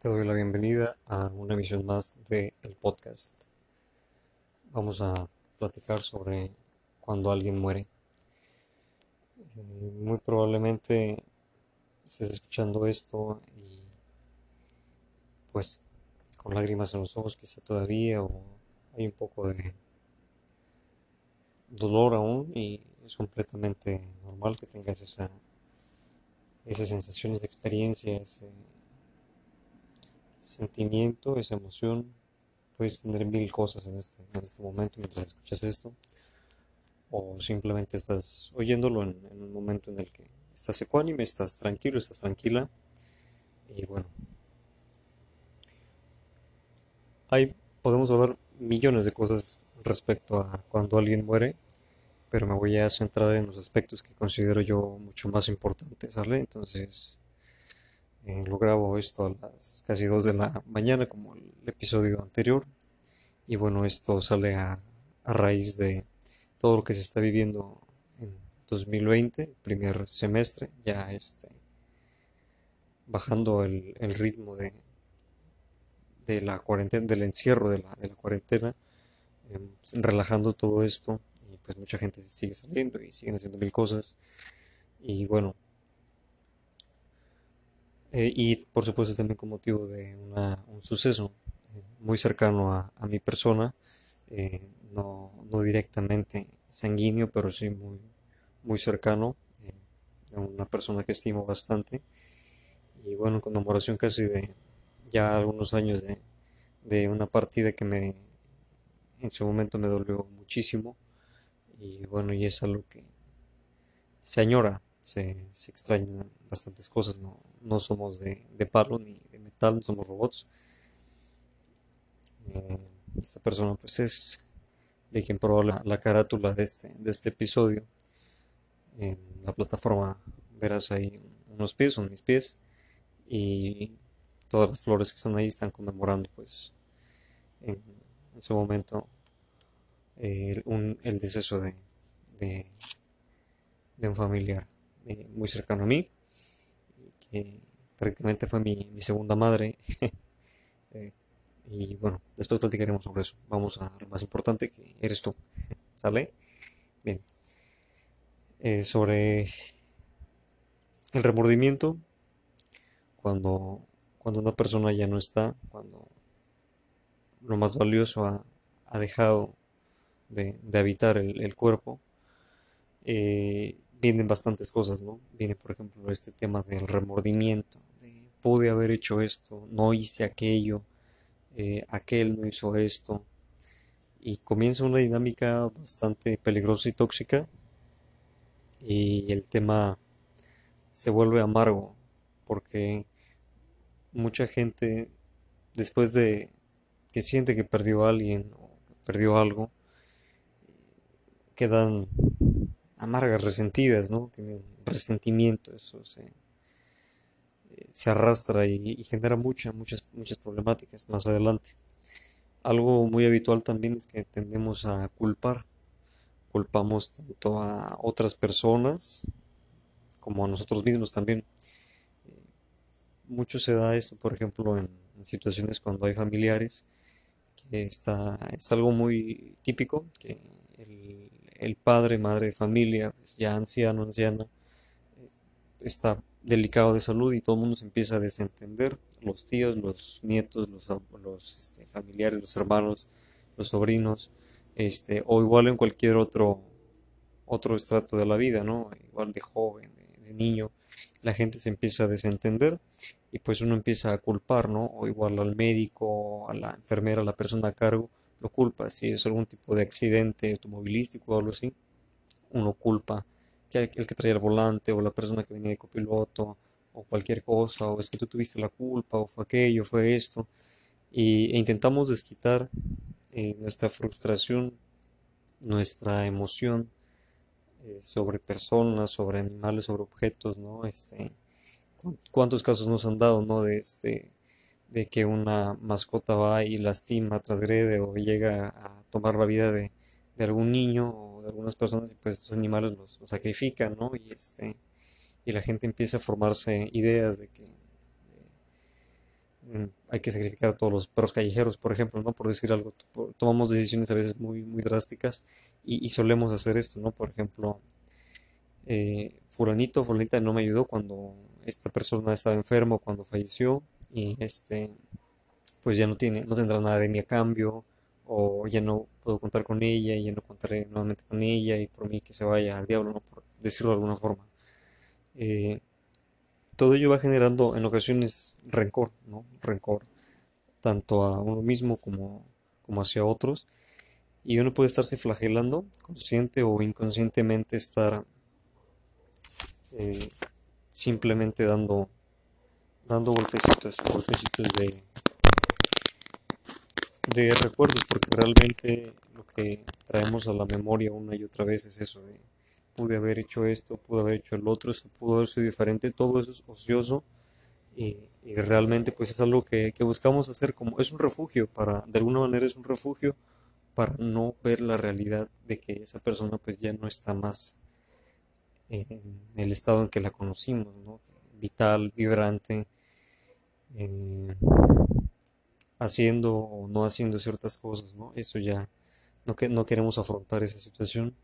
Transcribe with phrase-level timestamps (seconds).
[0.00, 3.34] Te doy la bienvenida a una emisión más de el podcast.
[4.72, 6.56] Vamos a platicar sobre
[7.02, 7.86] cuando alguien muere.
[9.56, 11.22] Eh, muy probablemente
[12.02, 13.82] estés escuchando esto y
[15.52, 15.82] pues
[16.38, 18.42] con lágrimas en los ojos quizá todavía o
[18.96, 19.74] hay un poco de
[21.68, 25.30] dolor aún y es completamente normal que tengas esa,
[26.64, 28.50] esas sensaciones de experiencia, ese
[30.40, 32.12] sentimiento, esa emoción.
[32.76, 35.92] Puedes tener mil cosas en este, en este momento mientras escuchas esto.
[37.10, 42.20] O simplemente estás oyéndolo en, un momento en el que estás ecuánime, estás tranquilo, estás
[42.20, 42.68] tranquila.
[43.74, 44.06] Y bueno.
[47.28, 51.56] Hay, podemos hablar millones de cosas respecto a cuando alguien muere,
[52.28, 56.38] pero me voy a centrar en los aspectos que considero yo mucho más importantes, ¿sale?
[56.40, 57.19] Entonces,
[58.24, 58.44] eh,
[58.98, 62.66] esto a las casi 2 de la mañana como el episodio anterior.
[63.46, 64.82] Y bueno, esto sale a,
[65.24, 66.04] raíz de
[66.58, 67.80] todo lo que se está viviendo
[68.18, 68.36] en
[68.68, 71.48] 2020, primer semestre, ya este,
[73.06, 74.72] bajando el, ritmo de,
[76.26, 78.74] de la cuarentena, del encierro de la, de la cuarentena,
[79.50, 79.68] em,
[80.02, 81.20] relajando todo esto
[81.52, 84.16] y pues mucha gente sigue saliendo y siguen haciendo mil cosas
[85.00, 85.54] y bueno
[88.12, 91.32] eh, y por supuesto también con motivo de un suceso
[91.74, 93.74] eh, muy cercano a, mi persona,
[94.30, 98.00] eh, no, no, directamente sanguíneo, pero sí muy,
[98.64, 99.36] muy cercano,
[100.30, 102.02] de una persona que estimo bastante.
[103.04, 104.54] Y bueno, conmemoración casi de
[105.10, 106.20] ya algunos años de,
[106.84, 108.14] de una partida que me
[109.20, 110.96] en su momento me dolió muchísimo.
[111.78, 113.04] Y bueno, y es algo que
[114.22, 119.82] se añora, se, se extrañan bastantes cosas, no, no somos de, palo ni de metal,
[119.82, 120.46] somos robots.
[122.48, 122.78] Eh,
[123.16, 124.44] esta persona pues es
[125.10, 127.84] de quien probó la, carátula de este, de este episodio.
[128.98, 130.20] En la plataforma
[130.58, 132.58] verás ahí unos pies, son mis pies,
[133.26, 133.98] y
[134.48, 136.74] todas las flores que están ahí están conmemorando pues
[137.62, 137.82] en,
[138.40, 139.06] su momento
[140.16, 140.62] eh,
[141.02, 141.74] el deceso de,
[142.38, 144.66] de, un familiar
[145.04, 146.10] eh, muy cercano a mí
[147.30, 147.60] que
[147.96, 149.78] prácticamente fue mi, segunda madre.
[150.92, 151.12] Eh,
[151.66, 153.36] y bueno, después platicaremos sobre eso.
[153.48, 155.36] Vamos a lo más importante que eres tú.
[155.94, 156.32] ¿Sale?
[157.04, 157.22] Bien.
[158.58, 159.48] Eh, sobre
[161.12, 161.96] el remordimiento,
[163.16, 163.86] cuando,
[164.18, 166.08] cuando una persona ya no está, cuando
[167.40, 168.44] lo más valioso
[168.86, 169.54] ha, dejado
[170.28, 172.00] de, habitar el, cuerpo,
[173.04, 175.20] eh, vienen bastantes cosas, ¿no?
[175.32, 180.82] Viene, por ejemplo, este tema del remordimiento, de pude haber hecho esto, no hice aquello,
[181.56, 183.24] eh, aquel no hizo esto,
[184.18, 187.48] y comienza una dinámica bastante peligrosa y tóxica,
[188.80, 189.98] y el tema
[190.90, 191.94] se vuelve amargo,
[192.46, 193.06] porque
[194.12, 195.10] mucha gente,
[195.74, 196.50] después de
[197.12, 198.70] que siente que perdió a alguien o
[199.04, 199.70] perdió algo,
[201.54, 202.08] quedan
[203.00, 204.30] amargas, resentidas, ¿no?
[204.32, 206.32] Tienen resentimiento, eso se,
[207.90, 211.70] se arrastra y, genera muchas, muchas, muchas problemáticas más adelante.
[212.62, 215.66] Algo muy habitual también es que tendemos a culpar.
[216.52, 219.26] Culpamos tanto a otras personas
[220.18, 221.44] como a nosotros mismos también.
[222.26, 222.42] Eh,
[223.28, 224.88] mucho se da esto, por ejemplo, en,
[225.22, 226.86] situaciones cuando hay familiares,
[227.54, 230.40] que está, es algo muy típico, que
[231.60, 234.46] el, padre, madre de familia, ya anciano, anciana,
[235.16, 235.28] eh,
[235.80, 240.20] está delicado de salud y todo el mundo se empieza a desentender, los tíos, los
[240.22, 243.08] nietos, los, este, familiares, los hermanos,
[243.56, 244.30] los sobrinos,
[244.74, 246.62] este, o igual en cualquier otro,
[247.44, 248.90] otro estrato de la vida, ¿no?
[249.08, 250.70] Igual de joven, de, niño,
[251.22, 252.80] la gente se empieza a desentender
[253.32, 254.86] y pues uno empieza a culpar, ¿no?
[254.86, 258.08] O igual al médico, a la enfermera, a la persona a cargo,
[258.40, 258.90] lo culpa.
[258.90, 261.74] Si es algún tipo de accidente automovilístico o algo así,
[262.50, 263.26] uno culpa
[263.70, 266.58] que el que traía el volante o la persona que venía de copiloto
[266.92, 270.48] o cualquier cosa, o es que tú tuviste la culpa, o fue aquello, fue esto,
[271.10, 272.68] y, e intentamos desquitar
[273.30, 274.76] eh, nuestra frustración,
[275.60, 276.90] nuestra emoción
[277.84, 280.84] eh, sobre personas, sobre animales, sobre objetos, ¿no?
[280.84, 281.32] Este,
[282.32, 283.62] ¿Cuántos casos nos han dado, ¿no?
[283.62, 284.32] De este,
[284.90, 289.90] de que una mascota va y lastima, transgrede o llega a tomar la vida de,
[290.38, 294.10] algún niño o de algunas personas y pues estos animales los, sacrifican, ¿no?
[294.14, 294.76] Y este
[295.44, 297.62] y la gente empieza a formarse ideas de que
[299.62, 302.32] mm, hay que sacrificar a todos los perros callejeros, por ejemplo, ¿no?
[302.32, 302.94] Por decir algo,
[303.36, 305.44] tomamos decisiones a veces muy, muy drásticas
[305.84, 307.12] y, solemos hacer esto, ¿no?
[307.12, 307.80] Por ejemplo,
[308.86, 311.34] eh, fulanito, fulanita no me ayudó cuando
[311.66, 313.82] esta persona estaba enfermo, cuando falleció
[314.12, 314.90] y este,
[315.82, 317.84] pues ya no tiene, no tendrá nada de mí a cambio
[318.26, 321.86] o ya no puedo contar con ella y ya no contaré nuevamente con ella y
[321.88, 323.20] por mí que se vaya al diablo.
[323.20, 324.46] Por decirlo de alguna forma.
[325.34, 325.80] Eh,
[326.76, 329.44] todo ello va generando en ocasiones rencor, ¿no?
[329.60, 330.02] Rencor,
[330.80, 332.46] tanto a uno mismo como,
[332.82, 333.66] como hacia otros.
[334.44, 338.24] Y uno puede estarse flagelando, consciente o inconscientemente estar
[339.98, 340.28] eh,
[340.88, 342.08] simplemente dando,
[343.10, 345.02] dando golpecitos, golpecitos de,
[347.34, 352.00] de recuerdos, porque realmente lo que traemos a la memoria una y otra vez es
[352.00, 352.40] eso de
[352.94, 356.38] pude haber hecho esto, pude haber hecho el otro, esto pudo haber sido diferente, todo
[356.38, 357.24] eso es ocioso
[357.96, 358.16] y,
[358.54, 362.64] realmente pues es algo que, buscamos hacer como es un refugio para, de alguna manera
[362.64, 363.34] es un refugio
[363.94, 367.76] para no ver la realidad de que esa persona pues ya no está más
[368.88, 371.20] en el estado en que la conocimos,
[371.54, 372.86] vital, vibrante,
[373.94, 374.56] eh,
[375.98, 378.32] haciendo o no haciendo ciertas cosas, ¿no?
[378.36, 378.88] Eso ya
[379.44, 381.36] no, que, no queremos afrontar esa situación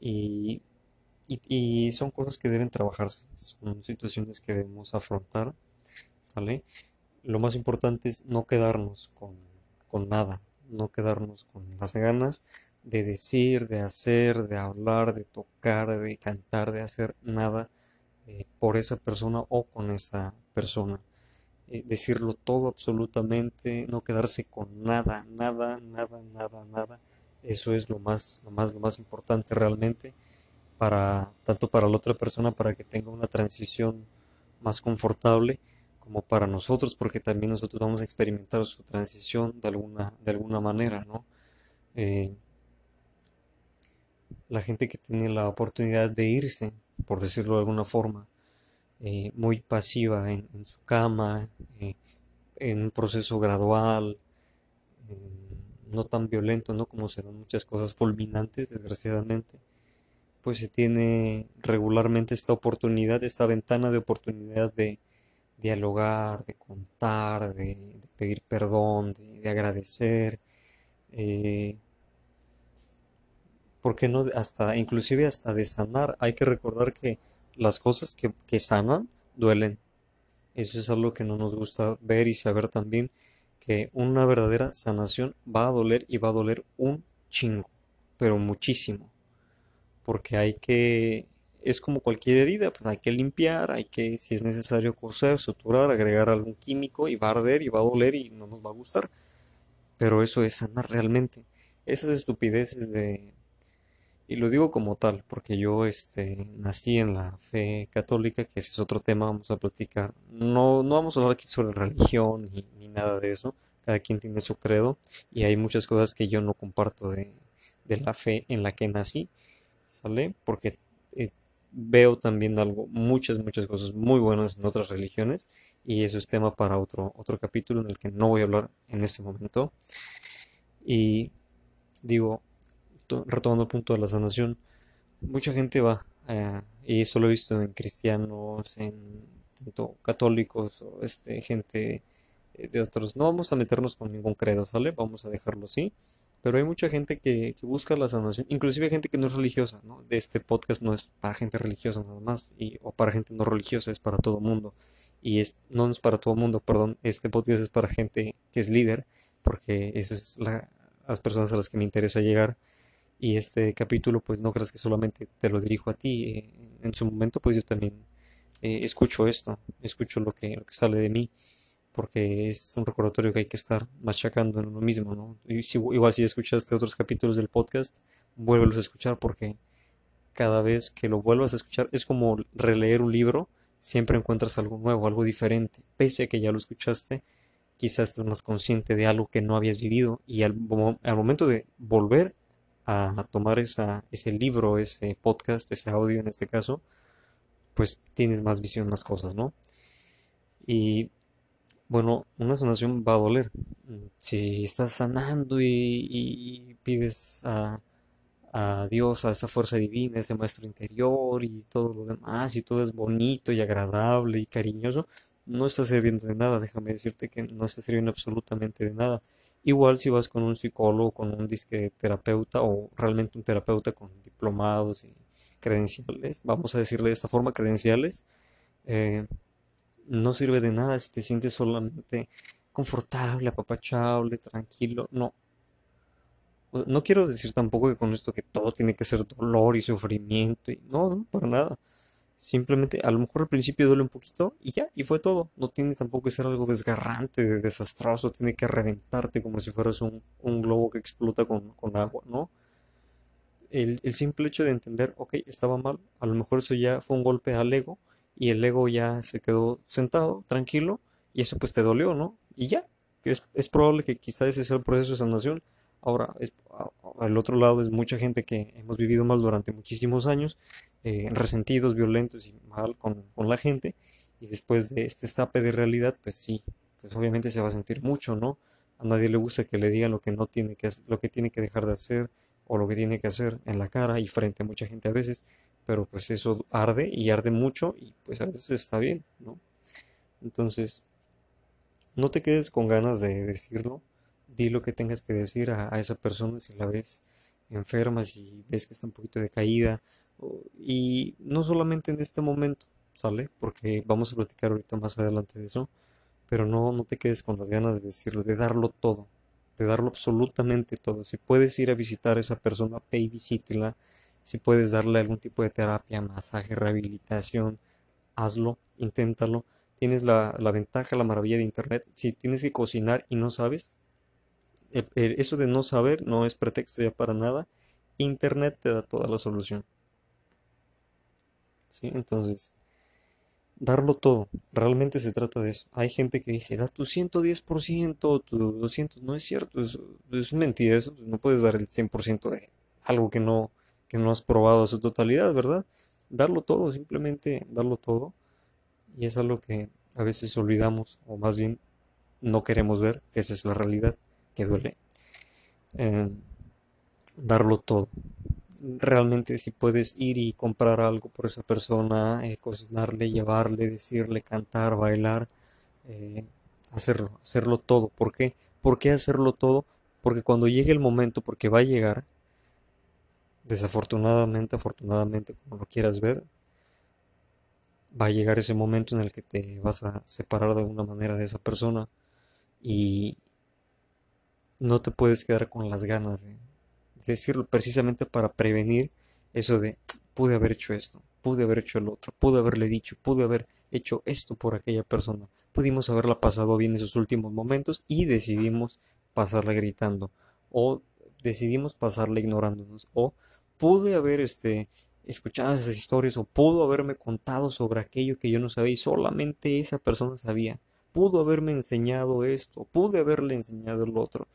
[0.00, 0.60] y
[1.28, 5.54] y, son cosas que deben trabajarse, son situaciones que debemos afrontar,
[6.22, 6.64] ¿sale?
[7.22, 12.44] Lo más importante es no quedarnos con, nada, no quedarnos con las ganas
[12.82, 17.70] de decir, de hacer, de hablar, de tocar, de cantar, de hacer nada
[18.26, 21.00] eh, por esa persona o con esa persona.
[21.70, 27.00] Eh, decirlo todo absolutamente, no quedarse con nada, nada, nada, nada, nada.
[27.42, 30.14] Eso es lo más, lo más, lo más importante realmente
[30.78, 34.06] para tanto para la otra persona para que tenga una transición
[34.62, 35.58] más confortable
[36.00, 40.60] como para nosotros porque también nosotros vamos a experimentar su transición de alguna de alguna
[40.60, 41.24] manera no
[41.96, 42.32] eh,
[44.48, 46.72] la gente que tiene la oportunidad de irse
[47.06, 48.26] por decirlo de alguna forma
[49.00, 51.48] eh, muy pasiva en, su cama
[51.80, 51.94] eh,
[52.56, 54.18] en un proceso gradual
[55.92, 59.58] no tan violento no como se dan muchas cosas fulminantes desgraciadamente
[60.42, 64.98] pues se tiene regularmente esta oportunidad, esta ventana de oportunidad de
[65.58, 70.38] dialogar, de contar, de, pedir perdón, de, agradecer.
[71.12, 71.76] Eh,
[73.80, 74.24] ¿Por qué no?
[74.34, 76.16] Hasta, inclusive hasta de sanar.
[76.20, 77.18] Hay que recordar que
[77.58, 79.78] las cosas que, que sanan duelen.
[80.54, 83.10] Eso es algo que no nos gusta ver y saber también
[83.60, 87.68] que una verdadera sanación va a doler y va a doler un chingo,
[88.16, 89.10] pero muchísimo
[90.08, 91.28] porque hay que,
[91.60, 95.90] es como cualquier herida, pues hay que limpiar, hay que, si es necesario, coser, suturar,
[95.90, 98.70] agregar algún químico y va a arder y va a doler y no nos va
[98.70, 99.10] a gustar.
[99.98, 101.40] Pero eso es sanar realmente.
[101.84, 103.34] Esas estupideces de...
[104.28, 108.70] Y lo digo como tal, porque yo este, nací en la fe católica, que ese
[108.72, 110.14] es otro tema, vamos a platicar.
[110.30, 113.54] No, no vamos a hablar aquí sobre religión ni, ni nada de eso.
[113.84, 114.98] Cada quien tiene su credo
[115.32, 117.32] y hay muchas cosas que yo no comparto de,
[117.86, 119.30] de la fe en la que nací
[119.88, 120.34] ¿sale?
[120.44, 120.78] Porque
[121.16, 121.30] eh,
[121.72, 125.48] veo también algo, muchas, muchas cosas muy buenas en otras religiones
[125.84, 128.70] y eso es tema para otro, otro capítulo en el que no voy a hablar
[128.88, 129.72] en este momento.
[130.84, 131.32] Y
[132.02, 132.42] digo,
[133.26, 134.58] retomando el punto de la sanación,
[135.20, 139.26] mucha gente va, eh, y eso lo he visto en cristianos, en
[139.58, 142.02] tanto católicos o este, gente
[142.54, 143.16] eh, de otros.
[143.16, 144.92] No vamos a meternos con ningún credo, ¿sale?
[144.92, 145.92] Vamos a dejarlo así.
[146.40, 150.04] Pero hay mucha gente que, busca la sanación, inclusive gente que no es religiosa, ¿no?
[150.08, 153.44] De este podcast no es para gente religiosa nada más, y, o para gente no
[153.44, 154.72] religiosa, es para todo mundo.
[155.20, 158.68] Y es, no es para todo mundo, perdón, este podcast es para gente que es
[158.68, 159.06] líder,
[159.42, 160.70] porque esas es la,
[161.08, 162.56] las personas a las que me interesa llegar.
[163.18, 166.24] Y este capítulo, pues no creas que solamente te lo dirijo a ti.
[166.24, 166.50] Eh,
[166.82, 168.04] en su momento, pues yo también
[168.62, 171.30] eh, escucho esto, escucho lo que, sale de mí
[171.92, 175.36] porque es un recordatorio que hay que estar machacando en uno mismo, ¿no?
[175.48, 177.98] Y igual si escuchaste otros capítulos del podcast,
[178.36, 179.56] vuélvelos a escuchar porque
[180.32, 183.48] cada vez que lo vuelvas a escuchar es como releer un libro,
[183.80, 187.24] siempre encuentras algo nuevo, algo diferente, pese a que ya lo escuchaste,
[187.76, 192.36] quizás estás más consciente de algo que no habías vivido y al, momento de volver
[192.88, 196.80] a tomar esa, ese libro, ese podcast, ese audio en este caso,
[197.74, 199.52] pues tienes más visión, más cosas, ¿no?
[200.66, 201.10] Y
[201.88, 203.50] bueno, una sanación va a doler.
[204.18, 207.80] Si estás sanando y, pides a,
[208.90, 212.92] Dios, a esa fuerza divina, ese maestro interior y todo lo demás, y todo es
[212.92, 215.06] bonito y agradable y cariñoso,
[215.46, 219.22] no está sirviendo de nada, déjame decirte que no está sirviendo absolutamente de nada.
[219.72, 224.10] Igual si vas con un psicólogo, con un disque terapeuta o realmente un terapeuta con
[224.22, 225.08] diplomados y
[225.60, 228.24] credenciales, vamos a decirle de esta forma, credenciales,
[228.86, 229.26] eh,
[230.06, 232.28] no sirve de nada si te sientes solamente
[232.72, 235.34] confortable, apapachable, tranquilo, no.
[236.86, 240.70] No quiero decir tampoco que con esto que todo tiene que ser dolor y sufrimiento,
[240.70, 241.78] y no, no, para nada.
[242.38, 245.50] Simplemente, a lo mejor al principio duele un poquito y ya, y fue todo.
[245.56, 250.22] No tiene tampoco que ser algo desgarrante, desastroso, tiene que reventarte como si fueras un,
[250.40, 252.48] un globo que explota con, con agua, ¿no?
[253.70, 257.16] El, el, simple hecho de entender, ok, estaba mal, a lo mejor eso ya fue
[257.16, 257.98] un golpe al ego
[258.36, 261.00] y el ego ya se quedó sentado, tranquilo,
[261.34, 262.38] y eso pues te dolió, ¿no?
[262.54, 262.86] Y ya,
[263.24, 265.62] es, es probable que quizás ese sea el proceso de sanación.
[266.00, 266.34] Ahora,
[267.18, 270.56] al otro lado es mucha gente que hemos vivido mal durante muchísimos años,
[271.04, 273.94] eh, resentidos, violentos y mal con, con, la gente,
[274.40, 276.62] y después de este sape de realidad, pues sí,
[277.00, 278.58] pues obviamente se va a sentir mucho, ¿no?
[278.98, 281.28] A nadie le gusta que le digan lo que no tiene que hacer, lo que
[281.28, 282.30] tiene que dejar de hacer
[282.66, 285.12] o lo que tiene que hacer en la cara y frente a mucha gente a
[285.12, 285.44] veces,
[285.86, 289.58] pero pues eso arde y arde mucho y pues a veces está bien, ¿no?
[290.42, 291.02] Entonces,
[292.14, 294.02] no te quedes con ganas de decirlo,
[294.48, 297.22] di lo que tengas que decir a, a esa persona si la ves
[297.70, 300.02] enferma, si ves que está un poquito decaída,
[300.78, 303.50] y no solamente en este momento, ¿sale?
[303.58, 305.88] Porque vamos a platicar ahorita más adelante de eso,
[306.48, 309.28] pero no, no te quedes con las ganas de decirlo, de darlo todo,
[309.78, 311.24] de darlo absolutamente todo.
[311.24, 313.96] Si puedes ir a visitar a esa persona, ve y visítela
[314.42, 317.78] si puedes darle algún tipo de terapia, masaje, rehabilitación,
[318.36, 319.64] hazlo, inténtalo.
[319.96, 322.06] Tienes la, la ventaja, la maravilla de Internet.
[322.14, 323.98] Si tienes que cocinar y no sabes,
[325.14, 327.66] eso de no saber no es pretexto ya para nada.
[328.18, 329.84] Internet te da toda la solución.
[331.88, 332.08] ¿Sí?
[332.12, 332.72] Entonces,
[333.80, 334.48] darlo todo.
[334.72, 335.88] Realmente se trata de eso.
[335.92, 339.22] Hay gente que dice, da tu 110%, tu 200%.
[339.22, 339.98] No es cierto, es,
[340.32, 341.14] es mentira eso.
[341.20, 342.70] No puedes dar el 100% de
[343.04, 343.70] algo que no,
[344.08, 345.84] que no has probado a su totalidad, ¿verdad?
[346.30, 348.34] Darlo todo, simplemente darlo todo.
[349.16, 351.78] Y es algo que a veces olvidamos, o más bien
[352.40, 354.16] no queremos ver, esa es la realidad,
[354.54, 354.96] que duele.
[355.94, 356.28] Eh,
[357.36, 358.08] darlo todo.
[358.80, 364.96] Realmente si puedes ir y comprar algo por esa persona, eh, cocinarle, llevarle, decirle, cantar,
[364.96, 365.48] bailar,
[366.08, 366.44] eh,
[366.92, 368.08] hacerlo, hacerlo todo.
[368.08, 368.54] ¿Por qué?
[368.82, 369.84] ¿Por qué hacerlo todo?
[370.22, 372.24] Porque cuando llegue el momento, porque va a llegar,
[373.62, 376.42] desafortunadamente, afortunadamente, como lo quieras ver,
[378.20, 381.36] va a llegar ese momento en el que te vas a separar de alguna manera
[381.36, 382.08] de esa persona
[382.82, 383.38] y
[384.80, 386.56] no te puedes quedar con las ganas de,
[387.26, 389.10] decirlo precisamente para prevenir
[389.52, 389.98] eso de
[390.34, 394.22] pude haber hecho esto, pude haber hecho el otro, pude haberle dicho, pude haber hecho
[394.24, 399.00] esto por aquella persona, pudimos haberla pasado bien esos últimos momentos y decidimos
[399.34, 400.30] pasarla gritando
[400.70, 401.02] o
[401.42, 403.34] decidimos pasarla ignorándonos o
[403.78, 404.88] pude haber este,
[405.24, 409.78] escuchado esas historias o pudo haberme contado sobre aquello que yo no sabía y solamente
[409.78, 410.80] esa persona sabía.
[411.12, 414.48] Pudo haberme enseñado esto, pude haberle enseñado el otro.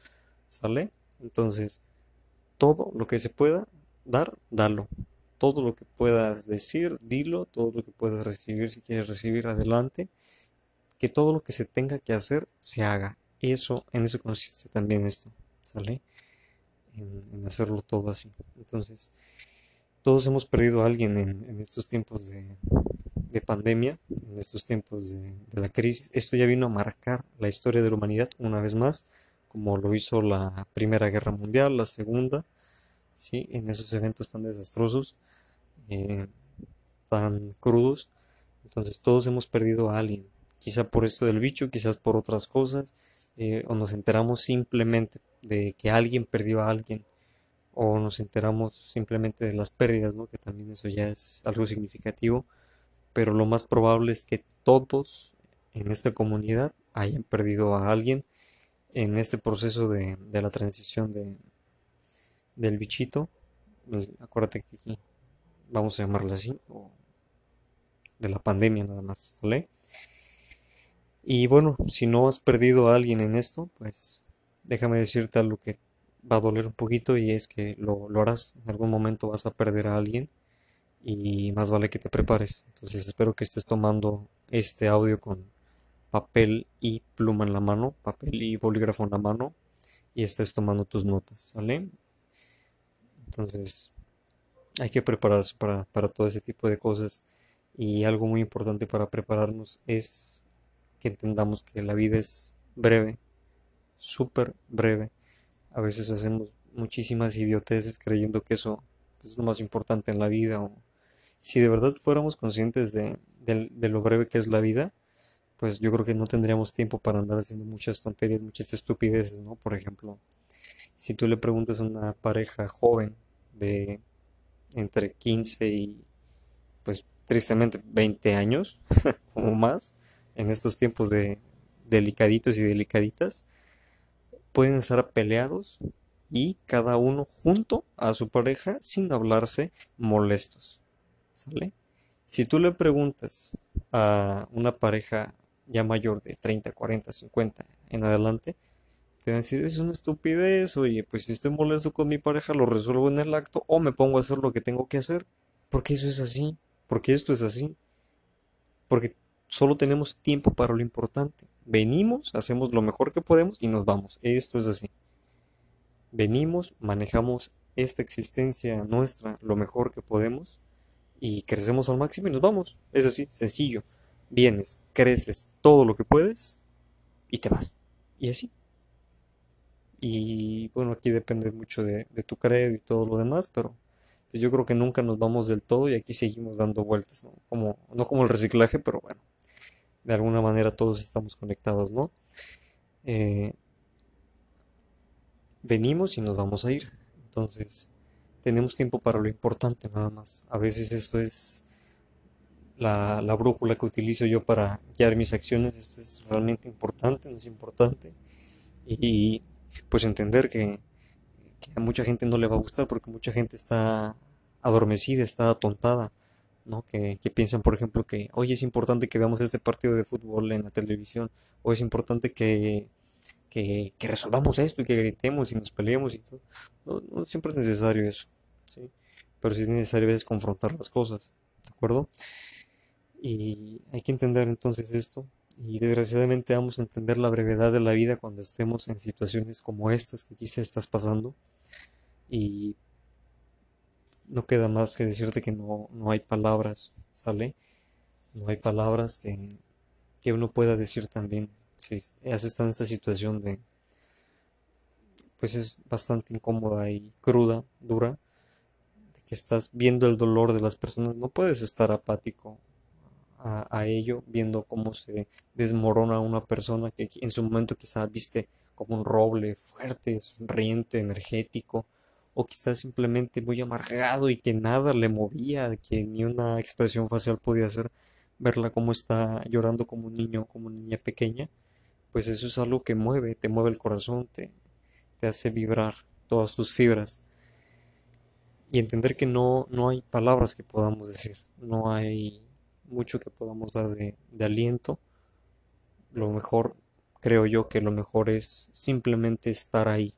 [0.49, 0.91] ¿Sale?
[1.19, 1.81] Entonces,
[2.63, 3.67] todo lo que se pueda
[4.05, 4.87] dar, dalo.
[5.37, 7.45] Todo lo que puedas decir, dilo.
[7.45, 10.07] Todo lo que puedas recibir, si quieres recibir, adelante.
[10.97, 13.17] Que todo lo que se tenga que hacer, se haga.
[13.41, 15.29] Eso, en eso consiste también esto.
[15.61, 16.01] ¿Sale?
[16.95, 18.31] en, hacerlo todo así.
[18.55, 19.11] Entonces,
[20.01, 22.57] todos hemos perdido a alguien en, estos tiempos de,
[23.41, 26.09] pandemia, en estos tiempos de, la crisis.
[26.13, 29.05] Esto ya vino a marcar la historia de la humanidad una vez más,
[29.53, 32.43] como lo hizo la Primera Guerra Mundial, la Segunda,
[33.13, 33.47] ¿sí?
[33.51, 35.15] en esos eventos tan desastrosos,
[35.89, 36.25] eh,
[37.07, 38.09] tan crudos.
[38.63, 42.95] Entonces todos hemos perdido a alguien, quizá por esto del bicho, quizás por otras cosas,
[43.37, 47.05] eh, o nos enteramos simplemente de que alguien perdió a alguien
[47.75, 50.25] o nos enteramos simplemente de las pérdidas, ¿no?
[50.25, 52.45] que también eso ya es algo significativo,
[53.13, 55.35] pero lo más probable es que todos
[55.73, 58.25] en esta comunidad hayan perdido a alguien
[58.93, 61.35] en este proceso de, de la transición de,
[62.55, 63.29] del bichito,
[64.19, 64.97] acuérdate que
[65.69, 66.91] vamos a llamarlo así, o
[68.19, 69.69] de la pandemia nada más, ¿vale?
[71.23, 74.21] Y bueno, si no has perdido a alguien en esto, pues
[74.63, 75.79] déjame decirte algo que
[76.29, 78.53] va a doler un poquito y es que lo, lo harás.
[78.63, 80.29] En algún momento vas a perder a alguien
[81.01, 82.65] y más vale que te prepares.
[82.67, 85.52] Entonces espero que estés tomando este audio con
[86.13, 89.55] papel y pluma en la mano, papel y bolígrafo en la mano
[90.13, 91.89] y estés tomando tus notas, ¿vale?
[93.25, 93.89] Entonces
[94.79, 97.21] hay que prepararse para, para todo ese tipo de cosas
[97.75, 100.43] y algo muy importante para prepararnos es
[100.99, 103.17] que entendamos que la vida es breve,
[103.97, 105.09] súper breve.
[105.71, 108.83] A veces hacemos muchísimas idioteces creyendo que eso
[109.23, 110.61] es lo más importante en la vida.
[110.61, 110.79] O
[111.39, 114.93] si de verdad fuéramos conscientes de, de lo breve que es la vida,
[115.57, 119.55] pues yo creo que no tendríamos tiempo para andar haciendo muchas tonterías, muchas estupideces, ¿no?
[119.55, 120.19] Por ejemplo,
[120.95, 123.15] si tú le preguntas a una pareja joven
[123.53, 124.01] de
[124.73, 126.03] entre 15 y
[126.83, 128.81] pues tristemente 20 años
[129.33, 129.95] o más,
[130.35, 131.39] en estos tiempos de
[131.85, 133.43] delicaditos y delicaditas,
[134.51, 135.79] pueden estar peleados
[136.31, 140.81] y cada uno junto a su pareja sin hablarse molestos.
[141.31, 141.73] ¿Sale?
[142.27, 143.57] Si tú le preguntas
[143.91, 145.35] a una pareja
[145.67, 148.55] ya mayor de 30, 40, 50 en adelante,
[149.23, 152.53] te van a decir, es una estupidez, oye, pues si estoy molesto con mi pareja,
[152.53, 155.25] lo resuelvo en el acto o me pongo a hacer lo que tengo que hacer,
[155.69, 157.75] porque eso es así, porque esto es así,
[158.89, 159.15] porque
[159.47, 161.47] solo tenemos tiempo para lo importante.
[161.65, 164.87] Venimos, hacemos lo mejor que podemos y nos vamos, esto es así.
[166.11, 170.59] Venimos, manejamos esta existencia nuestra lo mejor que podemos
[171.19, 173.83] y crecemos al máximo y nos vamos, es así, sencillo
[174.33, 176.61] vienes, creces todo lo que puedes
[177.29, 177.75] y te vas.
[178.19, 178.51] Y así.
[179.99, 183.75] Y bueno, aquí depende mucho de, tu credo y todo lo demás, pero
[184.31, 187.33] pues yo creo que nunca nos vamos del todo y aquí seguimos dando vueltas, ¿no?
[187.47, 189.21] Como, no como el reciclaje, pero bueno,
[190.03, 192.11] de alguna manera todos estamos conectados, ¿no?
[193.05, 193.53] Eh,
[195.61, 196.91] venimos y nos vamos a ir.
[197.25, 197.89] Entonces,
[198.41, 200.45] tenemos tiempo para lo importante nada más.
[200.49, 201.62] A veces eso es
[202.83, 205.77] la, brújula que utilizo yo para guiar mis acciones.
[205.77, 208.13] Esto es realmente importante, no es importante.
[208.85, 209.43] Y
[209.89, 210.79] pues entender que,
[211.75, 214.17] a mucha gente no le va a gustar porque mucha gente está
[214.61, 216.11] adormecida, está atontada.
[216.65, 216.83] ¿no?
[216.85, 220.63] Que, piensan, por ejemplo, que hoy es importante que veamos este partido de fútbol en
[220.63, 221.29] la televisión,
[221.61, 222.87] o es importante que,
[223.49, 226.41] que, resolvamos esto y que gritemos y nos peleemos y todo.
[226.85, 228.25] No, siempre es necesario eso,
[228.65, 228.89] ¿sí?
[229.39, 231.33] pero sí es necesario a veces confrontar las cosas,
[231.65, 232.09] ¿de acuerdo?
[233.25, 235.25] Y hay que entender entonces esto.
[235.57, 239.91] Y desgraciadamente vamos a entender la brevedad de la vida cuando estemos en situaciones como
[239.91, 241.33] estas que quizá estás pasando.
[242.29, 242.75] Y
[244.27, 247.55] no queda más que decirte que no, no hay palabras, ¿sale?
[248.33, 249.37] No hay palabras que,
[250.21, 251.49] que uno pueda decir también.
[251.77, 251.95] Si
[252.29, 253.57] has estado en esta situación de,
[255.39, 258.19] pues es bastante incómoda y cruda, dura,
[259.13, 262.59] de que estás viendo el dolor de las personas, no puedes estar apático
[263.43, 268.95] a, ello, viendo cómo se desmorona una persona que en su momento quizás viste como
[268.95, 271.85] un roble fuerte, sonriente, energético,
[272.33, 277.37] o quizás simplemente muy amargado y que nada le movía, que ni una expresión facial
[277.37, 277.87] podía hacer,
[278.39, 281.49] verla como está llorando como un niño, como una niña pequeña,
[282.11, 284.51] pues eso es algo que mueve, te mueve el corazón, te,
[285.17, 285.95] te hace vibrar
[286.27, 287.23] todas tus fibras.
[288.71, 292.42] Y entender que no, no hay palabras que podamos decir, no hay
[292.93, 294.99] mucho que podamos dar de, aliento.
[296.11, 296.75] Lo mejor,
[297.19, 300.13] creo yo que lo mejor es simplemente estar ahí.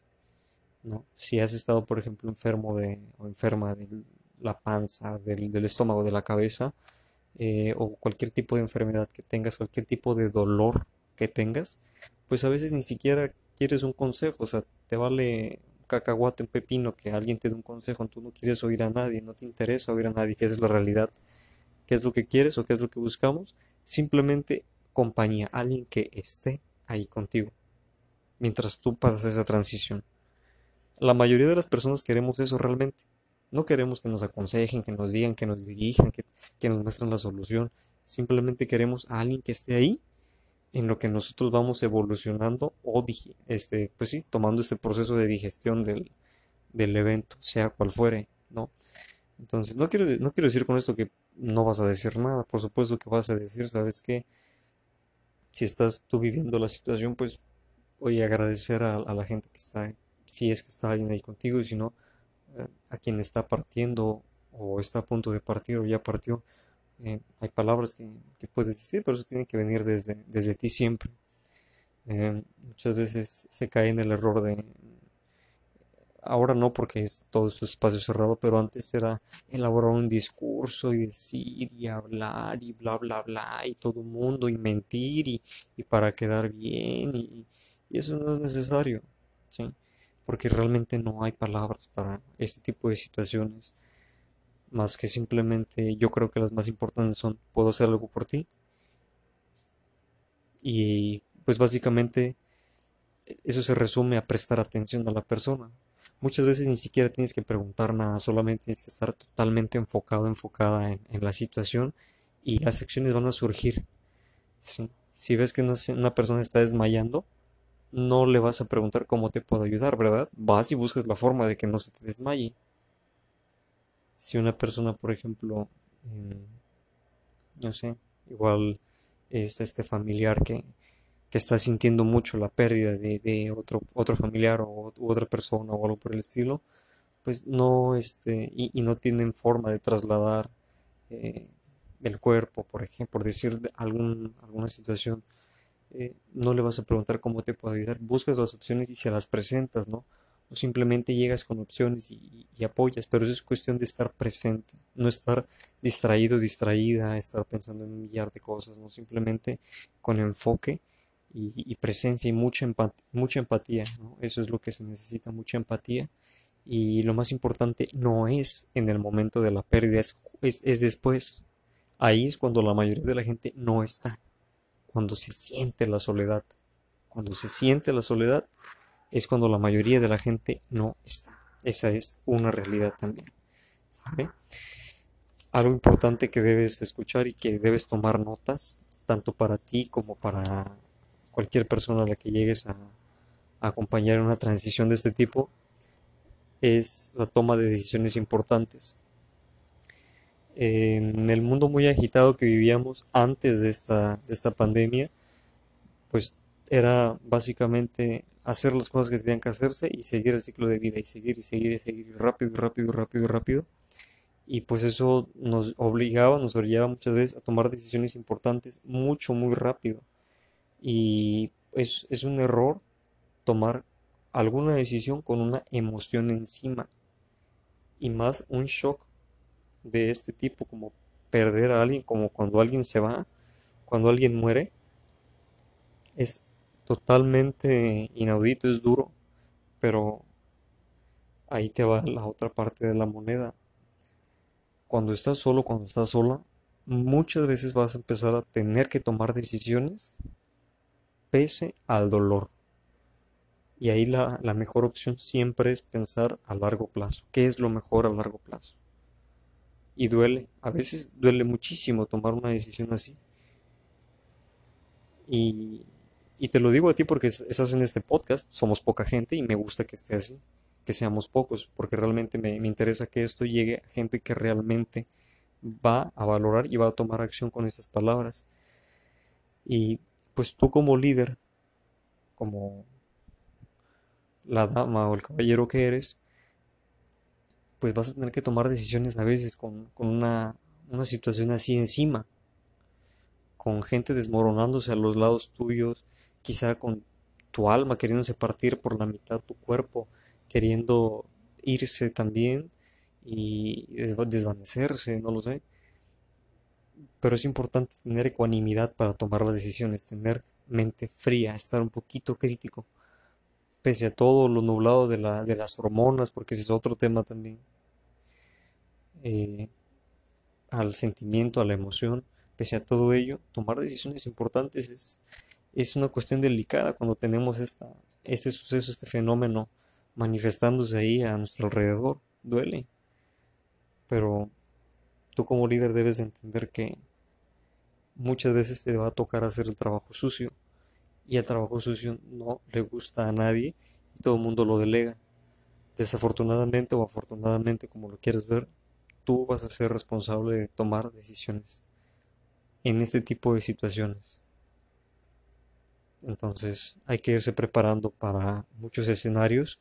[0.83, 1.05] ¿no?
[1.15, 4.03] Si has estado, por ejemplo, enfermo de, o enferma de
[4.39, 6.73] la panza, del, estómago, de la cabeza,
[7.37, 10.85] eh, o cualquier tipo de enfermedad que tengas, cualquier tipo de dolor
[11.15, 11.79] que tengas,
[12.27, 16.47] pues a veces ni siquiera quieres un consejo, o sea, te vale un cacahuate, un
[16.47, 19.45] pepino, que alguien te dé un consejo, tú no quieres oír a nadie, no te
[19.45, 21.09] interesa oír a nadie, que es la realidad
[21.85, 26.09] qué es lo que quieres o qué es lo que buscamos, simplemente compañía, alguien que
[26.13, 27.51] esté ahí contigo
[28.39, 30.03] mientras tú pasas esa transición.
[30.99, 33.03] La mayoría de las personas queremos eso realmente.
[33.51, 37.17] No queremos que nos aconsejen, que nos digan, que nos dirijan, que, nos muestren la
[37.17, 37.71] solución.
[38.03, 40.01] Simplemente queremos a alguien que esté ahí
[40.73, 43.05] en lo que nosotros vamos evolucionando o
[43.47, 46.11] este, pues sí, tomando este proceso de digestión del,
[46.73, 48.69] del evento, sea cual fuere, ¿no?
[49.39, 52.61] Entonces, no quiero, no quiero decir con esto que no vas a decir nada, por
[52.61, 54.25] supuesto que vas a decir, ¿sabes qué?
[55.51, 57.39] Si estás tú viviendo la situación, pues
[57.99, 59.93] voy a agradecer a, la gente que está,
[60.25, 61.93] si es que está alguien ahí contigo, y si no,
[62.57, 66.43] eh, a quien está partiendo o está a punto de partir o ya partió.
[67.03, 71.11] Eh, hay palabras que, puedes decir, pero eso tiene que venir desde, desde ti siempre.
[72.05, 74.63] Eh, muchas veces se cae en el error de,
[76.25, 81.05] ahora no porque es todo su espacio cerrado, pero antes era elaborar un discurso y
[81.05, 85.41] decir y hablar y bla bla bla y todo el mundo y mentir y,
[85.87, 87.45] para quedar bien y,
[87.91, 89.03] eso no es necesario,
[89.49, 89.71] ¿sí?
[90.25, 93.73] Porque realmente no hay palabras para este tipo de situaciones,
[94.71, 98.47] más que simplemente yo creo que las más importantes son puedo hacer algo por ti
[100.67, 102.35] Y pues básicamente
[103.43, 105.69] eso se resume a prestar atención a la persona.
[106.21, 110.91] Muchas veces ni siquiera tienes que preguntar nada, solamente tienes que estar totalmente enfocado, enfocada
[110.91, 111.93] en, la situación
[112.43, 113.83] y las acciones van a surgir.
[115.11, 117.25] Si ves que una, persona está desmayando,
[117.91, 120.29] no le vas a preguntar cómo te puedo ayudar, ¿verdad?
[120.33, 122.53] Vas y buscas la forma de que no se te desmaye.
[124.17, 125.69] Si una persona, por ejemplo,
[127.61, 127.95] no sé,
[128.29, 128.79] igual
[129.29, 130.65] es este familiar que,
[131.37, 136.13] está sintiendo mucho la pérdida de, otro, otro familiar o otra persona o algo por
[136.13, 136.61] el estilo,
[137.23, 140.49] pues no, este, y, no tienen forma de trasladar
[141.09, 141.47] eh,
[142.03, 145.23] el cuerpo, por ejemplo, por decir algún, alguna situación,
[145.91, 149.11] eh, no le vas a preguntar cómo te puedo ayudar, buscas las opciones y se
[149.11, 150.05] las presentas, ¿no?
[150.49, 154.75] O simplemente llegas con opciones y, y apoyas, pero eso es cuestión de estar presente,
[154.93, 155.45] no estar
[155.81, 159.59] distraído, distraída, estar pensando en un millar de cosas, no simplemente
[160.01, 160.81] con enfoque
[161.37, 163.83] y, presencia y mucha, empatía, mucha empatía.
[164.21, 166.09] Eso es lo que se necesita, mucha empatía.
[166.65, 171.43] Y lo más importante no es en el momento de la pérdida, es, es, después.
[171.97, 174.19] Ahí es cuando la mayoría de la gente no está.
[174.87, 176.45] Cuando se siente la soledad.
[177.09, 178.47] Cuando se siente la soledad
[179.11, 181.39] es cuando la mayoría de la gente no está.
[181.63, 183.27] Esa es una realidad también.
[185.51, 190.77] Algo importante que debes escuchar y que debes tomar notas, tanto para ti como para
[191.35, 192.75] cualquier persona a la que llegues a,
[193.59, 195.49] acompañar en una transición de este tipo
[196.61, 198.97] es la toma de decisiones importantes.
[200.55, 205.09] En el mundo muy agitado que vivíamos antes de esta, de esta pandemia,
[206.11, 206.35] pues
[206.69, 210.99] era básicamente hacer las cosas que tenían que hacerse y seguir el ciclo de vida
[210.99, 213.65] y seguir y seguir y seguir rápido, rápido, rápido, rápido.
[214.47, 219.55] Y pues eso nos obligaba, nos orillaba muchas veces a tomar decisiones importantes mucho, muy
[219.55, 220.01] rápido.
[220.87, 222.79] Y es, es un error
[223.43, 223.83] tomar
[224.31, 226.87] alguna decisión con una emoción encima.
[227.97, 229.03] Y más un shock
[229.81, 230.93] de este tipo, como
[231.31, 233.25] perder a alguien, como cuando alguien se va,
[233.85, 234.71] cuando alguien muere.
[236.15, 236.41] Es
[236.85, 239.09] totalmente inaudito, es duro,
[239.79, 240.21] pero
[241.47, 243.55] ahí te va la otra parte de la moneda.
[244.87, 246.43] Cuando estás solo, cuando estás sola,
[246.85, 250.13] muchas veces vas a empezar a tener que tomar decisiones
[251.35, 252.49] pese al dolor.
[253.77, 257.25] Y ahí la, mejor opción siempre es pensar a largo plazo.
[257.33, 258.77] ¿Qué es lo mejor a largo plazo?
[259.97, 263.13] Y duele, a veces duele muchísimo tomar una decisión así.
[265.27, 265.83] Y,
[266.49, 269.55] te lo digo a ti porque estás en este podcast, somos poca gente y me
[269.55, 270.39] gusta que esté así,
[270.85, 275.05] que seamos pocos, porque realmente me, me interesa que esto llegue a gente que realmente
[275.61, 278.47] va a valorar y va a tomar acción con estas palabras.
[279.65, 279.99] Y
[280.35, 281.39] pues tú como líder,
[282.35, 282.85] como
[284.43, 286.19] la dama o el caballero que eres,
[287.79, 290.55] pues vas a tener que tomar decisiones a veces con, una,
[290.89, 292.27] una situación así encima,
[293.57, 296.03] con gente desmoronándose a los lados tuyos,
[296.41, 297.03] quizá con
[297.51, 300.07] tu alma queriéndose partir por la mitad tu cuerpo,
[300.49, 301.25] queriendo
[301.63, 302.69] irse también
[303.23, 305.63] y desvanecerse, no lo sé
[307.25, 312.35] pero es importante tener ecuanimidad para tomar las decisiones, tener mente fría, estar un poquito
[312.35, 312.85] crítico,
[313.81, 317.23] pese a todo lo nublado de, la, de las hormonas, porque ese es otro tema
[317.23, 317.57] también,
[319.23, 319.69] eh,
[320.69, 322.23] al sentimiento, a la emoción,
[322.57, 325.23] pese a todo ello, tomar decisiones importantes es,
[325.73, 329.67] es una cuestión delicada cuando tenemos este suceso, este fenómeno
[330.13, 332.85] manifestándose ahí a nuestro alrededor, duele,
[334.07, 334.51] pero
[335.35, 336.95] tú como líder debes entender que
[338.15, 340.49] muchas veces te va a tocar hacer el trabajo sucio
[341.27, 343.73] y el trabajo sucio no le gusta a nadie
[344.15, 345.17] y todo el mundo lo delega.
[345.97, 348.67] Desafortunadamente o afortunadamente, como lo quieres ver,
[349.23, 351.83] tú vas a ser responsable de tomar decisiones
[352.83, 354.39] en este tipo de situaciones.
[356.21, 359.79] Entonces hay que irse preparando para muchos escenarios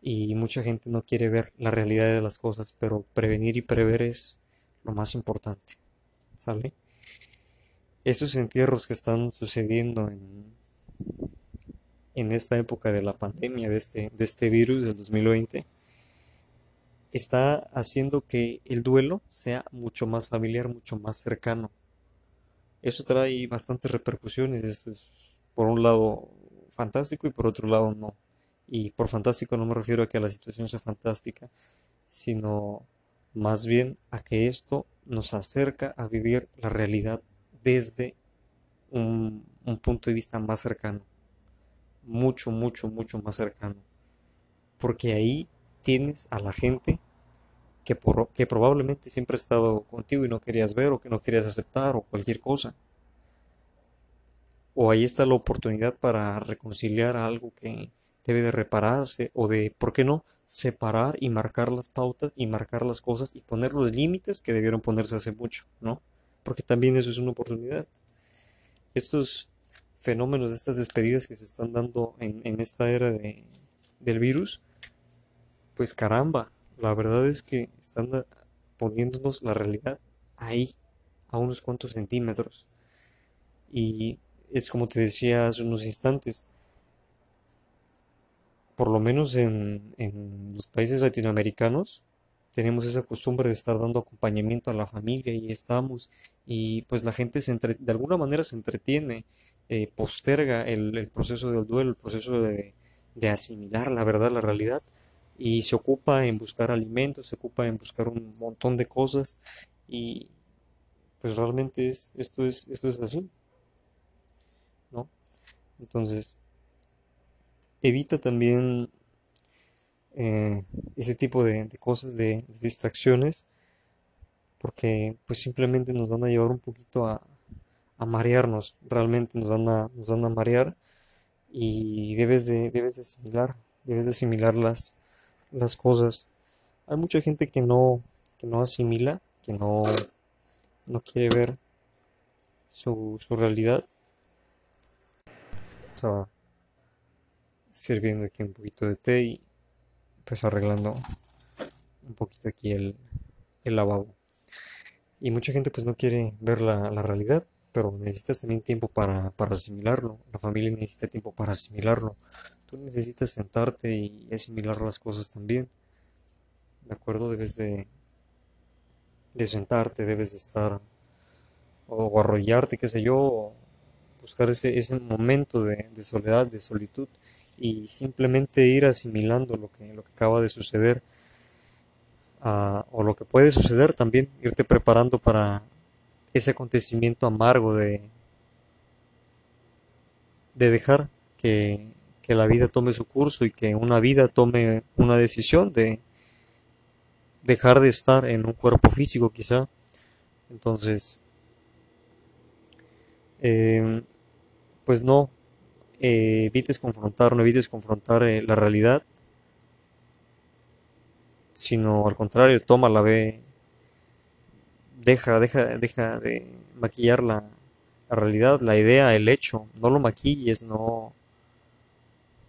[0.00, 4.02] y mucha gente no quiere ver la realidad de las cosas, pero prevenir y prever
[4.02, 4.38] es
[4.84, 5.74] lo más importante.
[6.36, 6.72] ¿Sale?
[8.04, 10.52] Estos entierros que están sucediendo en,
[12.14, 15.66] en esta época de la pandemia, de este, de este virus del 2020,
[17.12, 21.70] está haciendo que el duelo sea mucho más familiar, mucho más cercano.
[22.80, 24.64] Eso trae bastantes repercusiones.
[24.64, 26.30] es, por un lado
[26.70, 28.16] fantástico y por otro lado no.
[28.66, 31.50] Y por fantástico no me refiero a que la situación sea fantástica,
[32.06, 32.86] sino
[33.34, 37.22] más bien a que esto nos acerca a vivir la realidad
[37.62, 38.16] desde
[38.90, 41.02] un, un punto de vista más cercano.
[42.04, 43.76] Mucho, mucho, mucho más cercano.
[44.78, 45.48] Porque ahí
[45.82, 47.00] tienes a la gente
[47.84, 51.20] que, por- que probablemente siempre ha estado contigo y no querías ver o que no
[51.22, 52.74] querías aceptar o cualquier cosa.
[54.74, 57.90] O ahí está la oportunidad para reconciliar algo que
[58.26, 62.84] debe de repararse o de, ¿por qué no?, separar y marcar las pautas y marcar
[62.84, 66.02] las cosas y poner los límites que debieron ponerse hace mucho, ¿no?
[66.42, 67.86] Porque también eso es una oportunidad.
[68.94, 69.48] Estos
[69.94, 73.44] fenómenos, estas despedidas que se están dando en, en esta era de,
[74.00, 74.60] del virus,
[75.76, 78.10] pues caramba, la verdad es que están
[78.76, 80.00] poniéndonos la realidad
[80.36, 80.70] ahí,
[81.28, 82.66] a unos cuantos centímetros.
[83.72, 84.18] Y
[84.52, 86.46] es como te decía hace unos instantes,
[88.76, 92.02] por lo menos en, en los países latinoamericanos,
[92.52, 96.10] tenemos esa costumbre de estar dando acompañamiento a la familia y estamos,
[96.46, 99.24] y pues la gente se entre- de alguna manera se entretiene,
[99.68, 102.74] eh, posterga el, el proceso del duelo, el proceso de,
[103.14, 104.82] de asimilar la verdad, la realidad,
[105.38, 109.36] y se ocupa en buscar alimentos, se ocupa en buscar un montón de cosas,
[109.88, 110.28] y
[111.20, 113.30] pues realmente es, esto es, esto es así,
[114.90, 115.08] ¿no?
[115.80, 116.36] Entonces,
[117.82, 118.88] evita también
[120.14, 120.64] eh,
[120.96, 123.46] ese tipo de, cosas, de, distracciones,
[124.58, 127.20] porque pues simplemente nos van a llevar un poquito a,
[127.98, 130.76] a marearnos, realmente nos van a, nos van a marear
[131.50, 134.94] y debes de, debes de asimilar, debes de asimilar las,
[135.50, 136.28] las cosas.
[136.86, 138.02] Hay mucha gente que no,
[138.38, 139.84] que no asimila, que no,
[140.86, 141.58] no quiere ver
[142.68, 143.84] su, su realidad.
[147.70, 149.40] Sirviendo aquí un poquito de té y
[150.24, 150.94] pues arreglando
[152.06, 152.96] un poquito aquí el,
[153.64, 154.14] el lavabo.
[155.20, 159.30] Y mucha gente pues no quiere ver la, la realidad, pero necesitas también tiempo para,
[159.30, 160.18] para asimilarlo.
[160.32, 162.16] La familia necesita tiempo para asimilarlo.
[162.66, 165.68] Tú necesitas sentarte y asimilar las cosas también.
[166.84, 167.30] ¿De acuerdo?
[167.30, 167.86] Debes de,
[169.34, 170.80] de sentarte, debes de estar
[171.86, 173.52] o, arrollarte, qué sé yo,
[174.20, 177.08] buscar ese, ese momento de soledad, de solitud
[177.58, 181.02] y simplemente ir asimilando lo que, lo que acaba de suceder
[182.40, 185.62] ah, o lo que puede suceder también, irte preparando para
[186.32, 188.02] ese acontecimiento amargo de,
[190.54, 191.86] de dejar que,
[192.22, 196.00] que la vida tome su curso y que una vida tome una decisión de
[197.42, 199.68] dejar de estar en un cuerpo físico quizá.
[200.50, 201.20] Entonces,
[203.40, 204.04] em,
[204.84, 205.30] pues no,
[206.02, 209.02] eh, evites confrontar, no evites confrontar eh, la realidad,
[211.54, 213.40] sino al contrario, tómala, ve,
[215.00, 216.46] deja, deja, deja de
[216.78, 217.44] maquillar la,
[218.10, 221.12] la realidad, la idea, el hecho, no lo maquilles, no,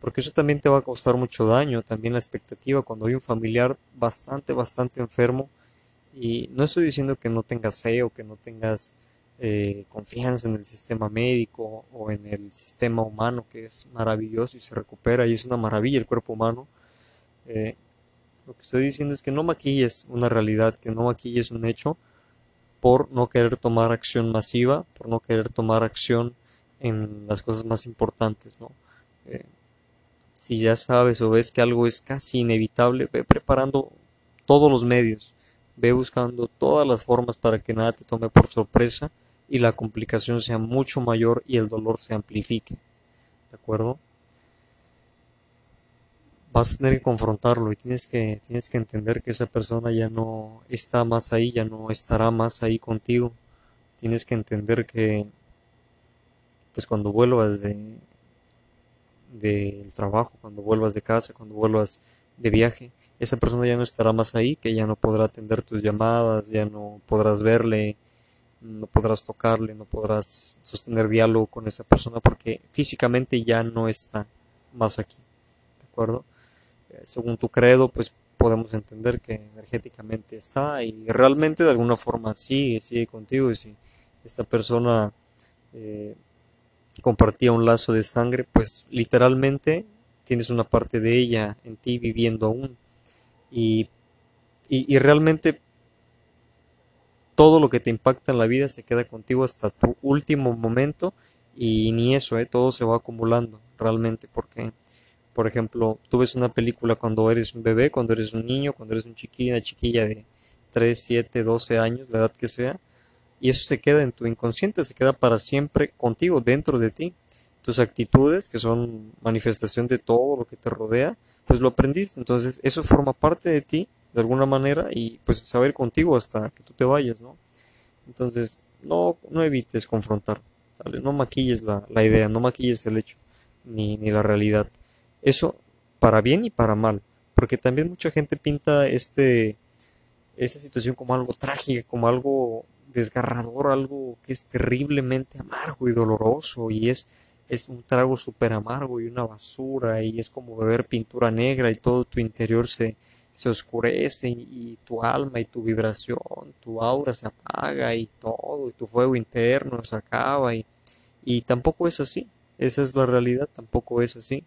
[0.02, 3.22] porque eso también te va a causar mucho daño, también la expectativa cuando hay un
[3.22, 5.50] familiar bastante, bastante enfermo,
[6.16, 8.92] y no estoy diciendo que no tengas fe o que no tengas
[9.40, 14.60] eh, confianza en el sistema médico o en el sistema humano, que es maravilloso y
[14.60, 16.68] se recupera y es una maravilla el cuerpo humano.
[17.48, 17.76] Eh,
[18.48, 21.98] lo que estoy diciendo es que no maquilles una realidad, que no maquilles un hecho
[22.80, 26.36] por no querer tomar acción masiva, por no querer tomar acción
[26.80, 28.72] en las cosas más importantes, ¿no?
[29.26, 29.46] Eh,
[30.36, 33.92] si ya sabes o ves que algo es casi inevitable, ve preparando
[34.46, 35.34] todos los medios,
[35.78, 39.10] ve buscando todas las formas para que nada te tome por sorpresa
[39.54, 44.00] y la complicación sea mucho mayor y el dolor se amplifique, ¿de acuerdo?
[46.52, 50.10] Vas a tener que confrontarlo y tienes que, tienes que entender que esa persona ya
[50.10, 53.32] no está más ahí, ya no estará más ahí contigo.
[54.00, 55.28] Tienes que entender que,
[56.74, 57.96] pues cuando vuelvas de,
[59.34, 62.02] del trabajo, cuando vuelvas de casa, cuando vuelvas
[62.38, 65.84] de viaje, esa persona ya no estará más ahí, que ya no podrá atender tus
[65.84, 67.98] llamadas, ya no podrás verle,
[68.64, 74.26] no podrás tocarle, no podrás sostener diálogo con esa persona porque físicamente ya no está
[74.74, 75.18] más aquí,
[75.80, 76.24] ¿de acuerdo?
[76.90, 82.34] Eh, según tu credo, pues podemos entender que energéticamente está y realmente de alguna forma
[82.34, 83.76] sigue, sigue contigo y si
[84.24, 85.12] esta persona
[85.74, 86.16] eh,
[87.02, 89.86] compartía un lazo de sangre, pues literalmente
[90.24, 92.78] tienes una parte de ella en ti viviendo aún.
[93.52, 93.90] Y,
[94.70, 95.60] y, y realmente
[97.36, 101.14] todo lo que te impacta en la vida se queda contigo hasta tu último momento
[101.56, 102.46] y ni eso, ¿eh?
[102.46, 104.72] todo se va acumulando realmente porque,
[105.34, 108.94] por ejemplo, tú ves una película cuando eres un bebé, cuando eres un niño, cuando
[108.94, 110.26] eres un chiquillo, una chiquilla de
[110.72, 112.80] 3, 7, 12 años, la edad que sea,
[113.44, 117.14] y eso se queda en tu inconsciente, se queda para siempre contigo, dentro de ti.
[117.62, 122.22] Tus actitudes, que son manifestación de todo lo que te rodea, pues lo aprendiste.
[122.22, 126.64] Entonces, eso forma parte de ti, de alguna manera, y pues saber contigo hasta que
[126.64, 127.38] tú te vayas, ¿no?
[128.08, 130.42] Entonces, no, no evites confrontar,
[131.02, 133.18] No maquilles la, la, idea, no maquilles el hecho,
[133.66, 134.68] ni, ni la realidad.
[135.22, 135.56] Eso
[136.00, 137.02] para bien y para mal,
[137.34, 139.58] porque también mucha gente pinta este,
[140.36, 146.70] esa situación como algo trágico, como algo desgarrador, algo que es terriblemente amargo y doloroso
[146.70, 147.08] y es,
[147.50, 151.76] es un trago súper amargo y una basura y es como beber pintura negra y
[151.76, 152.96] todo tu interior se,
[153.34, 156.20] se oscurece y, tu alma y tu vibración,
[156.62, 160.64] tu aura se apaga y todo, y tu fuego interno se acaba y,
[161.26, 164.44] y tampoco es así, esa es la realidad, tampoco es así.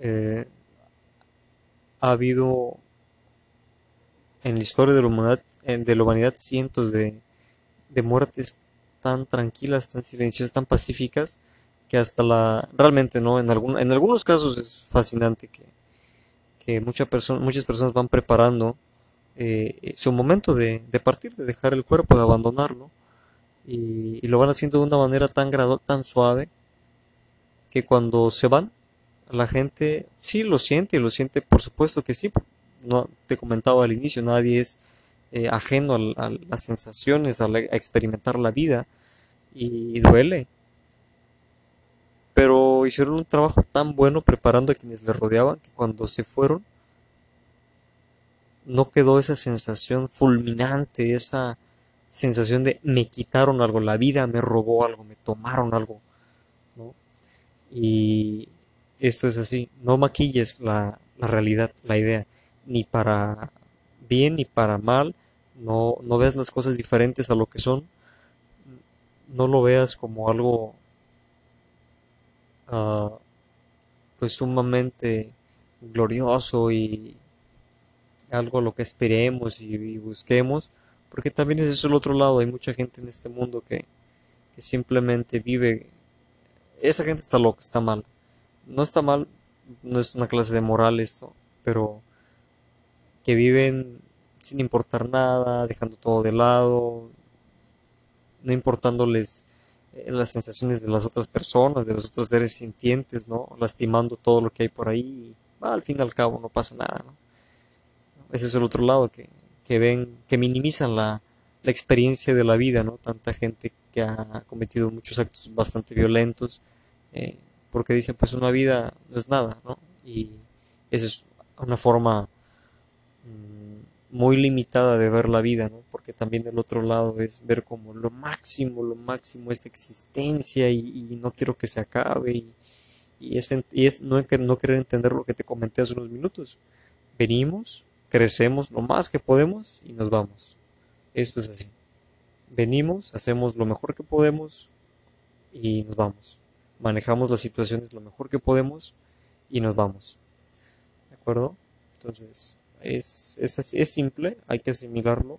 [0.00, 0.46] Eh,
[2.00, 2.78] ha habido
[4.42, 7.20] en la historia de la humanidad, de la humanidad cientos de,
[7.90, 8.60] de muertes
[9.02, 11.38] tan tranquilas, tan silenciosas, tan pacíficas,
[11.90, 12.66] que hasta la...
[12.76, 13.38] Realmente, ¿no?
[13.38, 15.64] En, algún, en algunos casos es fascinante que,
[16.68, 17.08] que mucha
[17.40, 18.76] muchas personas van preparando
[19.36, 22.90] eh, su momento de, partir, de dejar el cuerpo, de abandonarlo,
[23.66, 26.50] y, y lo van haciendo de una manera tan gradual, tan suave,
[27.70, 28.70] que cuando se van,
[29.30, 32.30] la gente sí lo siente, lo siente, por supuesto que sí,
[32.84, 34.78] no te comentaba al inicio, nadie es
[35.32, 38.86] eh, ajeno a, las sensaciones, a, experimentar la vida
[39.54, 40.46] y, duele.
[42.38, 46.64] Pero hicieron un trabajo tan bueno preparando a quienes le rodeaban que cuando se fueron
[48.64, 51.58] no quedó esa sensación fulminante, esa
[52.08, 56.00] sensación de me quitaron algo, la vida me robó algo, me tomaron algo.
[57.72, 58.48] Y
[59.00, 62.24] esto es así, no maquilles la, la realidad, la idea
[62.66, 63.50] ni para
[64.08, 65.16] bien ni para mal,
[65.56, 67.88] no, no veas las cosas diferentes a lo que son,
[69.36, 70.76] no lo veas como algo
[72.70, 73.10] uh,
[74.18, 75.30] pues sumamente
[75.80, 77.14] glorioso y
[78.30, 80.70] algo a lo que esperemos y, busquemos,
[81.10, 83.84] porque también es eso el otro lado, hay mucha gente en este mundo que,
[84.54, 85.86] que simplemente vive,
[86.82, 88.04] esa gente está loca, está mal,
[88.66, 89.26] no está mal,
[89.82, 91.32] no es una clase de moral esto,
[91.64, 92.02] pero
[93.24, 94.00] que viven
[94.38, 97.10] sin importar nada, dejando todo de lado,
[98.42, 99.44] no importándoles
[100.06, 103.48] las sensaciones de las otras personas, de los otros seres sintientes, ¿no?
[103.58, 105.34] Lastimando todo lo que hay por ahí.
[105.60, 107.12] al fin y al cabo no pasa nada, ¿no?
[108.32, 109.28] Ese es el otro lado que,
[109.64, 111.20] que ven, que minimizan la,
[111.62, 112.98] la, experiencia de la vida, ¿no?
[113.02, 116.60] Tanta gente que ha cometido muchos actos bastante violentos,
[117.12, 117.36] eh,
[117.70, 119.78] porque dicen, pues una vida no es nada, ¿no?
[120.04, 120.30] Y
[120.90, 121.24] esa es
[121.58, 122.28] una forma
[124.10, 125.82] muy limitada de ver la vida, ¿no?
[125.90, 131.18] Porque también del otro lado es ver como lo máximo, lo máximo esta existencia y,
[131.20, 132.44] no quiero que se acabe
[133.20, 136.58] y, es no, no querer entender lo que te comenté hace unos minutos.
[137.18, 140.56] Venimos, crecemos lo más que podemos y nos vamos.
[141.14, 141.66] Esto es así.
[142.50, 144.68] Venimos, hacemos lo mejor que podemos
[145.52, 146.38] y nos vamos.
[146.80, 148.94] Manejamos las situaciones lo mejor que podemos
[149.50, 150.16] y nos vamos.
[151.10, 151.56] ¿De acuerdo?
[151.98, 155.38] Entonces, es, es, es simple, hay que asimilarlo.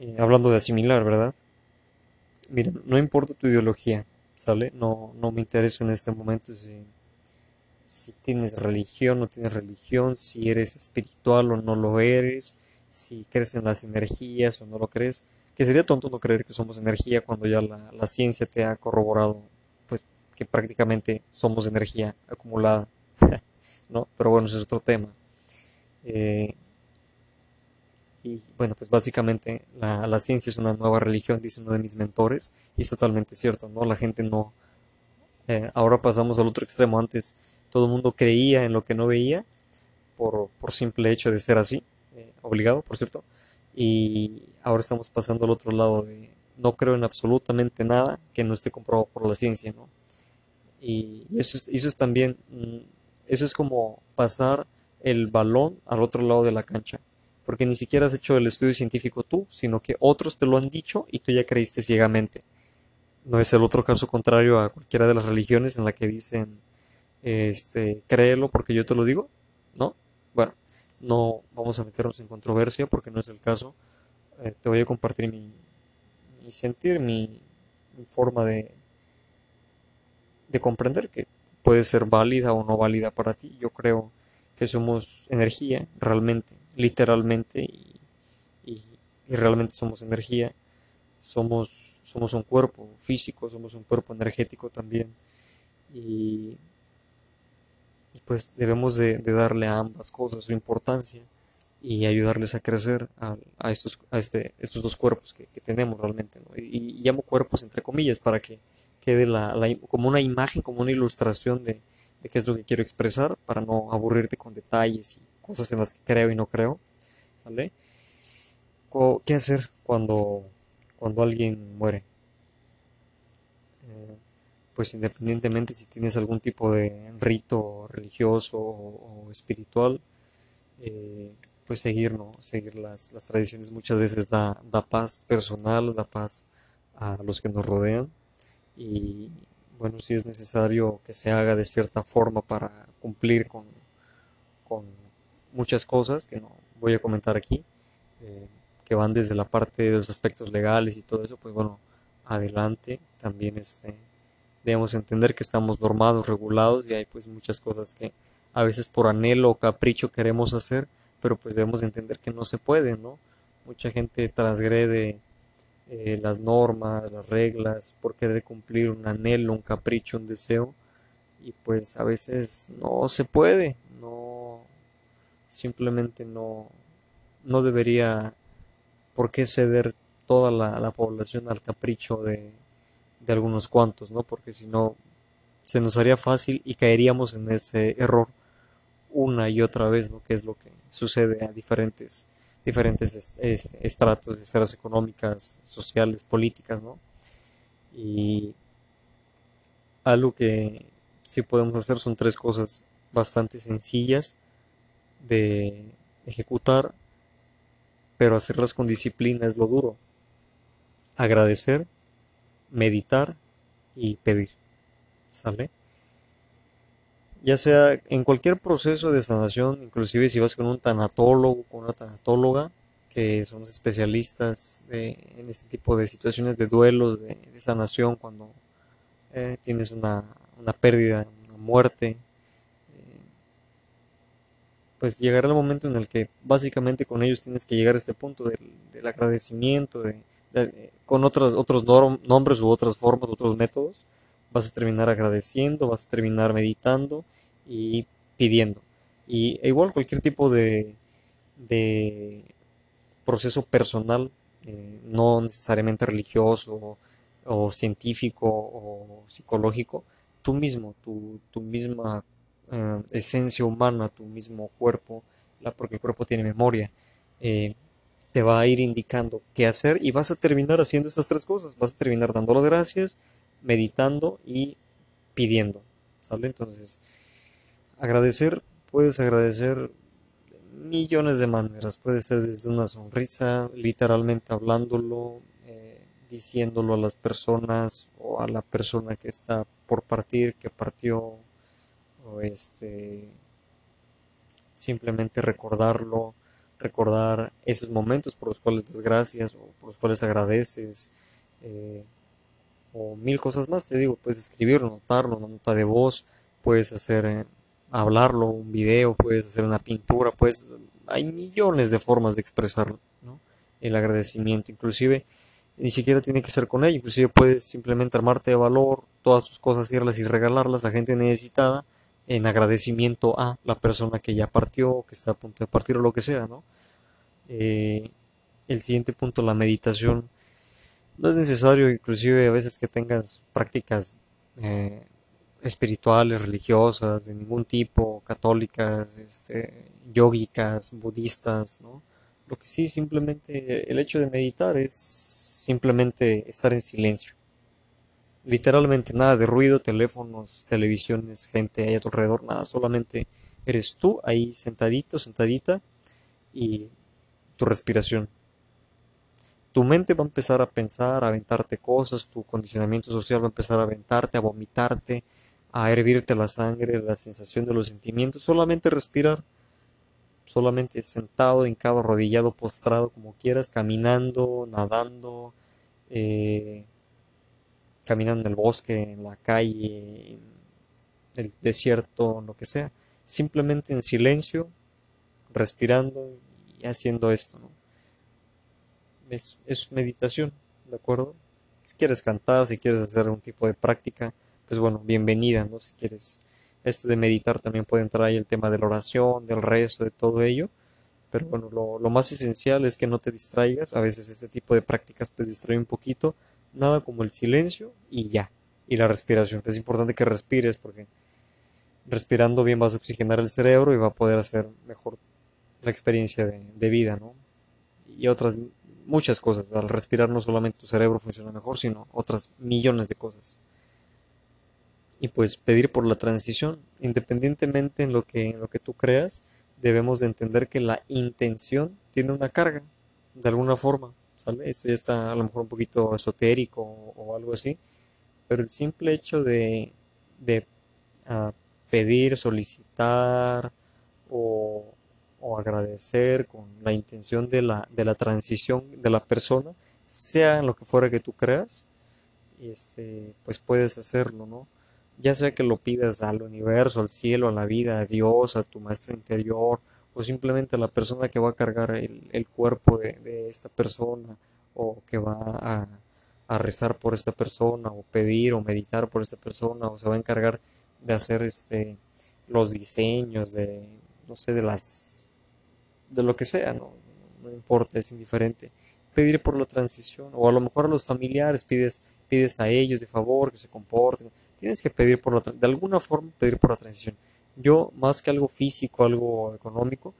[0.00, 1.34] Eh, hablando de asimilar, ¿verdad?
[2.50, 4.04] Mira, no importa tu ideología,
[4.36, 4.72] ¿sale?
[4.74, 6.84] No, no me interesa en este momento si,
[7.86, 12.56] si tienes religión o no tienes religión, si eres espiritual o no lo eres,
[12.90, 15.24] si crees en las energías o no lo crees.
[15.54, 18.76] Que sería tonto no creer que somos energía cuando ya la, la ciencia te ha
[18.76, 19.40] corroborado
[19.86, 20.02] pues
[20.34, 22.88] que prácticamente somos energía acumulada,
[23.88, 24.08] ¿no?
[24.16, 25.08] Pero bueno, ese es otro tema.
[26.04, 26.54] Eh,
[28.22, 31.94] y bueno, pues básicamente la, la, ciencia es una nueva religión, dice uno de mis
[31.94, 33.84] mentores, y es totalmente cierto, ¿no?
[33.84, 34.52] La gente no...
[35.46, 37.34] Eh, ahora pasamos al otro extremo, antes
[37.68, 39.44] todo el mundo creía en lo que no veía,
[40.16, 41.82] por, por simple hecho de ser así,
[42.16, 43.24] eh, obligado, por cierto,
[43.74, 48.54] y ahora estamos pasando al otro lado de no creo en absolutamente nada que no
[48.54, 49.88] esté comprobado por la ciencia, ¿no?
[50.80, 52.78] Y eso es, eso es también, mm,
[53.26, 54.66] eso es como pasar
[55.04, 56.98] el balón al otro lado de la cancha.
[57.46, 60.70] Porque ni siquiera has hecho el estudio científico tú, sino que otros te lo han
[60.70, 62.40] dicho y tú ya creíste ciegamente.
[63.24, 66.58] No es el otro caso contrario a cualquiera de las religiones en la que dicen,
[67.22, 69.28] este, créelo porque yo te lo digo,
[69.78, 69.94] ¿no?
[70.34, 70.54] Bueno,
[71.00, 73.74] no vamos a meternos en controversia porque no es el caso.
[74.42, 75.52] Eh, te voy a compartir mi,
[76.50, 77.40] sentir, mi,
[77.96, 78.72] mi forma de,
[80.48, 81.26] de comprender que
[81.62, 83.56] puede ser válida o no válida para ti.
[83.60, 84.10] Yo creo
[84.56, 87.62] que somos energía realmente, literalmente,
[88.64, 88.80] y,
[89.28, 90.54] realmente somos energía.
[91.22, 95.14] somos, somos un cuerpo físico, somos un cuerpo energético también.
[95.94, 96.56] Y,
[98.24, 101.22] pues debemos de, darle a ambas cosas su importancia
[101.82, 103.36] y ayudarles a crecer a,
[103.70, 106.40] estos, a este, estos dos cuerpos que, tenemos realmente.
[106.56, 108.58] Y, llamo cuerpos entre comillas para que
[109.00, 109.54] quede la,
[109.88, 111.80] como una imagen, como una ilustración de,
[112.24, 115.78] de qué es lo que quiero expresar, para no aburrirte con detalles y cosas en
[115.78, 116.80] las que creo y no creo.
[117.44, 117.70] ¿Vale?
[119.26, 120.48] ¿Qué hacer cuando,
[120.96, 122.02] cuando alguien muere?
[123.86, 124.16] Eh,
[124.74, 130.00] pues independientemente si tienes algún tipo de rito religioso o, espiritual,
[130.80, 131.34] eh,
[131.66, 132.32] pues seguir, ¿no?
[132.40, 136.46] Seguir las, las tradiciones muchas veces da, da, paz personal, da paz
[136.94, 138.10] a los que nos rodean
[138.76, 139.30] y
[139.78, 143.64] bueno, si es necesario que se haga de cierta forma para cumplir con,
[144.66, 144.84] con
[145.52, 146.50] muchas cosas que no
[146.80, 147.64] voy a comentar aquí,
[148.22, 148.46] eh,
[148.84, 151.78] que van desde la parte de los aspectos legales y todo eso, pues bueno,
[152.26, 153.94] adelante también este,
[154.64, 158.12] debemos entender que estamos normados, regulados y hay pues muchas cosas que
[158.52, 160.88] a veces por anhelo o capricho queremos hacer,
[161.20, 163.18] pero pues debemos entender que no se puede, ¿no?
[163.64, 165.18] Mucha gente transgrede
[165.90, 170.74] eh, las normas, las reglas, por querer cumplir un anhelo, un capricho, un deseo,
[171.42, 174.60] y pues a veces no se puede, no,
[175.46, 176.68] simplemente no,
[177.44, 178.32] no debería
[179.14, 179.94] por qué ceder
[180.26, 182.50] toda la, población al capricho de,
[183.20, 184.22] de, algunos cuantos, ¿no?
[184.22, 184.96] Porque si no,
[185.62, 188.28] se nos haría fácil y caeríamos en ese error
[189.10, 190.22] una y otra vez, ¿no?
[190.24, 192.26] Que es lo que sucede a diferentes,
[192.64, 193.32] diferentes
[193.80, 196.98] estratos, esferas económicas, sociales, políticas, ¿no?
[197.94, 198.54] Y
[200.02, 200.84] algo que
[201.22, 204.36] sí podemos hacer son tres cosas bastante sencillas
[205.26, 205.84] de
[206.26, 206.94] ejecutar,
[208.18, 209.96] pero hacerlas con disciplina es lo duro.
[211.16, 211.86] Agradecer,
[212.70, 213.36] meditar
[213.94, 214.50] y pedir.
[215.30, 215.70] ¿Sale?
[217.44, 221.92] Ya sea en cualquier proceso de sanación, inclusive si vas con un tanatólogo, con una
[221.92, 222.70] tanatóloga,
[223.10, 228.48] que son especialistas en este tipo de situaciones de duelos, de, sanación, cuando
[229.34, 230.24] eh, tienes una,
[230.58, 232.16] una pérdida, una muerte,
[235.04, 238.14] pues llegará el momento en el que básicamente con ellos tienes que llegar a este
[238.14, 240.16] punto del, agradecimiento, de,
[241.04, 241.84] con otros, otros
[242.24, 244.00] nombres u otras formas, otros métodos,
[244.54, 247.24] vas a terminar agradeciendo, vas a terminar meditando
[247.68, 248.06] y
[248.38, 248.80] pidiendo.
[249.26, 250.94] Y e igual cualquier tipo de,
[253.24, 254.30] proceso personal,
[254.64, 256.98] eh, no necesariamente religioso
[257.44, 260.04] o, científico o psicológico,
[260.40, 262.24] tú mismo, tu, tu misma
[262.70, 265.22] eh, esencia humana, tu mismo cuerpo,
[265.60, 266.90] la, porque el cuerpo tiene memoria,
[267.40, 267.74] eh,
[268.32, 271.78] te va a ir indicando qué hacer y vas a terminar haciendo estas tres cosas.
[271.78, 273.18] Vas a terminar dando las gracias,
[273.64, 274.76] meditando y
[275.34, 275.82] pidiendo.
[276.22, 276.46] ¿Sale?
[276.46, 277.00] Entonces,
[277.98, 279.90] agradecer, puedes agradecer
[280.72, 281.98] millones de maneras.
[281.98, 288.62] Puede ser desde una sonrisa, literalmente hablándolo, eh, diciéndolo a las personas o a la
[288.62, 291.36] persona que está por partir, que partió
[292.24, 293.28] o este
[294.74, 296.34] simplemente recordarlo,
[296.78, 301.10] recordar esos momentos por los cuales das gracias o por los cuales agradeces
[301.62, 302.04] eh,
[302.94, 306.26] o mil cosas más, te digo, puedes escribirlo, notarlo, una nota de voz,
[306.62, 307.44] puedes hacer eh,
[307.90, 310.70] hablarlo, un video, puedes hacer una pintura, pues
[311.06, 312.94] hay millones de formas de expresar
[313.80, 315.26] el agradecimiento, inclusive
[315.76, 319.58] ni siquiera tiene que ser con ello, inclusive puedes simplemente armarte de valor, todas tus
[319.58, 321.84] cosas, irlas y regalarlas a gente necesitada
[322.26, 326.00] en agradecimiento a la persona que ya partió, que está a punto de partir o
[326.00, 326.62] lo que sea, ¿no?
[327.48, 328.10] Eh,
[328.68, 330.28] el siguiente punto, la meditación.
[331.18, 334.20] No es necesario, inclusive a veces que tengas prácticas
[334.56, 335.06] eh,
[335.62, 342.02] espirituales, religiosas, de ningún tipo, católicas, este, yógicas, budistas, ¿no?
[342.48, 347.34] Lo que sí, simplemente el hecho de meditar es simplemente estar en silencio
[348.44, 353.26] literalmente nada de ruido, teléfonos, televisiones, gente ahí a tu alrededor, nada, solamente
[353.66, 355.80] eres tú ahí sentadito, sentadita
[356.52, 356.90] y
[357.56, 358.28] tu respiración.
[359.74, 363.52] Tu mente va a empezar a pensar, a aventarte cosas, tu condicionamiento social va a
[363.54, 365.24] empezar a aventarte, a vomitarte,
[365.72, 369.42] a hervirte la sangre, la sensación de los sentimientos, solamente respirar,
[370.44, 375.54] solamente sentado, hincado, arrodillado, postrado, como quieras, caminando, nadando,
[376.08, 376.84] eh,
[378.06, 380.40] caminando en el bosque, en la calle, en
[381.34, 382.92] el desierto, lo que sea,
[383.24, 384.68] simplemente en silencio,
[385.52, 386.38] respirando
[386.78, 387.73] y haciendo esto, ¿no?
[389.30, 390.52] Es, meditación,
[390.88, 391.34] ¿de acuerdo?
[391.84, 394.32] Si quieres cantar, si quieres hacer un tipo de práctica,
[394.68, 395.80] pues bueno, bienvenida, ¿no?
[395.80, 396.38] Si quieres
[396.84, 400.10] esto de meditar también puede entrar ahí el tema de la oración, del rezo, de
[400.10, 400.68] todo ello.
[401.30, 403.94] Pero bueno, lo, lo, más esencial es que no te distraigas.
[403.94, 406.34] A veces este tipo de prácticas pues distrae un poquito.
[406.74, 408.50] Nada como el silencio y ya.
[408.86, 409.62] Y la respiración.
[409.64, 411.06] Es importante que respires porque
[412.06, 415.16] respirando bien vas a oxigenar el cerebro y va a poder hacer mejor
[415.82, 417.34] la experiencia de, de vida, ¿no?
[418.16, 418.58] Y otras
[419.06, 419.72] muchas cosas.
[419.72, 423.64] Al respirar no solamente tu cerebro funciona mejor, sino otras millones de cosas
[425.24, 426.80] y pues pedir por la transición.
[427.00, 429.42] Independientemente en lo que, en lo que tú creas,
[429.80, 432.82] debemos de entender que la intención tiene una carga,
[433.34, 434.68] de alguna forma, ¿sale?
[434.68, 437.78] Esto ya está a lo mejor un poquito esotérico o, algo así,
[438.46, 439.92] pero el simple hecho de,
[440.38, 440.66] de
[441.28, 441.52] uh,
[441.90, 443.72] pedir, solicitar
[444.28, 444.93] o,
[445.46, 449.72] o, agradecer con la intención de la, de la transición de la persona,
[450.08, 451.94] sea en lo que fuera que tú creas,
[452.60, 454.66] este, pues puedes hacerlo, ¿no?
[455.18, 458.64] ya sea que lo pidas al universo, al cielo, a la vida, a Dios, a
[458.64, 459.80] tu maestro interior,
[460.14, 464.36] o simplemente a la persona que va a cargar el, cuerpo de, esta persona,
[464.74, 465.88] o que va a,
[466.48, 470.14] a, rezar por esta persona, o pedir o meditar por esta persona, o se va
[470.14, 470.60] a encargar
[471.00, 471.98] de hacer este
[472.46, 473.88] los diseños de,
[474.28, 475.13] no sé, de las,
[476.14, 476.92] de lo que sea, no,
[477.42, 478.70] no importa, es indiferente.
[479.14, 483.00] Pedir por la transición, o a lo mejor a los familiares pides, pides a ellos
[483.00, 486.70] de favor que se comporten, tienes que pedir por la, de alguna forma pedir por
[486.70, 487.16] la transición.
[487.56, 490.14] Yo, más que algo físico, algo económico,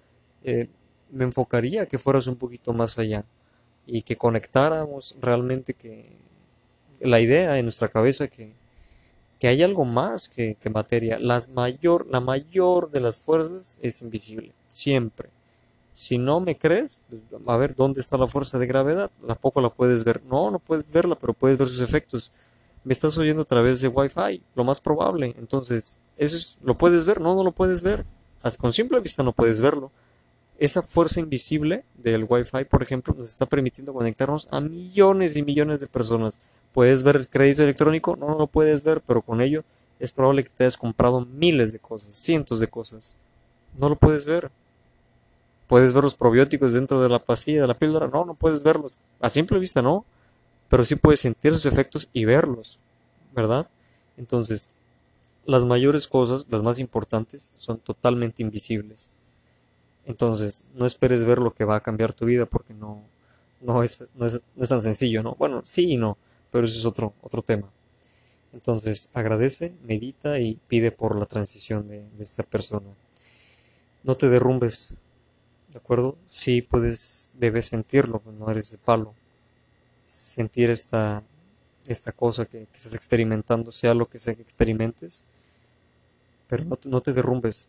[0.45, 0.69] eh,
[1.11, 3.25] me enfocaría que fueras un poquito más allá
[3.87, 6.17] y que conectáramos realmente que
[7.01, 8.53] la idea en nuestra cabeza que,
[9.39, 11.19] que hay algo más que, que materia.
[11.19, 15.31] Las mayor, la mayor de las fuerzas es invisible, siempre.
[15.95, 19.11] Si no me crees, pues, a ver, ¿dónde está la fuerza de gravedad?
[19.27, 20.23] Tampoco la puedes ver.
[20.25, 22.31] No, no puedes verla, pero puedes ver sus efectos
[22.85, 25.35] me estás oyendo a través de Wi-Fi, lo más probable.
[25.39, 27.21] Entonces, eso es, ¿lo puedes ver?
[27.21, 28.05] No, no lo puedes ver.
[28.59, 29.91] Con simple vista no puedes verlo.
[30.59, 35.81] Esa fuerza invisible del Wi-Fi, por ejemplo, nos está permitiendo conectarnos a millones y millones
[35.81, 36.41] de personas.
[36.73, 38.17] ¿Puedes ver el crédito electrónico?
[38.17, 39.65] No, no lo puedes ver, pero con ello
[39.99, 43.17] es probable que te hayas comprado miles de cosas, cientos de cosas.
[43.79, 44.51] No lo puedes ver.
[45.67, 48.07] ¿Puedes ver los probióticos dentro de la pastilla, de la píldora?
[48.07, 48.99] No, no puedes verlos.
[49.21, 50.05] A simple vista no
[50.69, 52.81] pero sí puedes sentir sus efectos y verlos,
[53.33, 53.69] ¿verdad?
[54.17, 54.71] Entonces,
[55.47, 59.13] las mayores cosas, las más importantes, son totalmente invisibles.
[60.05, 63.03] Entonces, no esperes ver lo que va a cambiar tu vida porque no,
[63.61, 65.37] no, es, no, es, tan sencillo, ¿no?
[65.39, 66.19] Bueno, sí y no,
[66.51, 67.69] pero eso es otro, otro tema.
[68.53, 72.89] Entonces, agradece, medita y pide por la transición de, de esta persona.
[74.03, 74.95] No te derrumbes,
[75.75, 76.17] ¿de acuerdo?
[76.29, 79.15] Sí puedes, debes sentirlo, no eres de palo
[80.07, 81.23] sentir esta,
[81.87, 85.25] esta cosa que, estás experimentando, sea lo que sea que experimentes,
[86.49, 87.69] pero no te, no te derrumbes.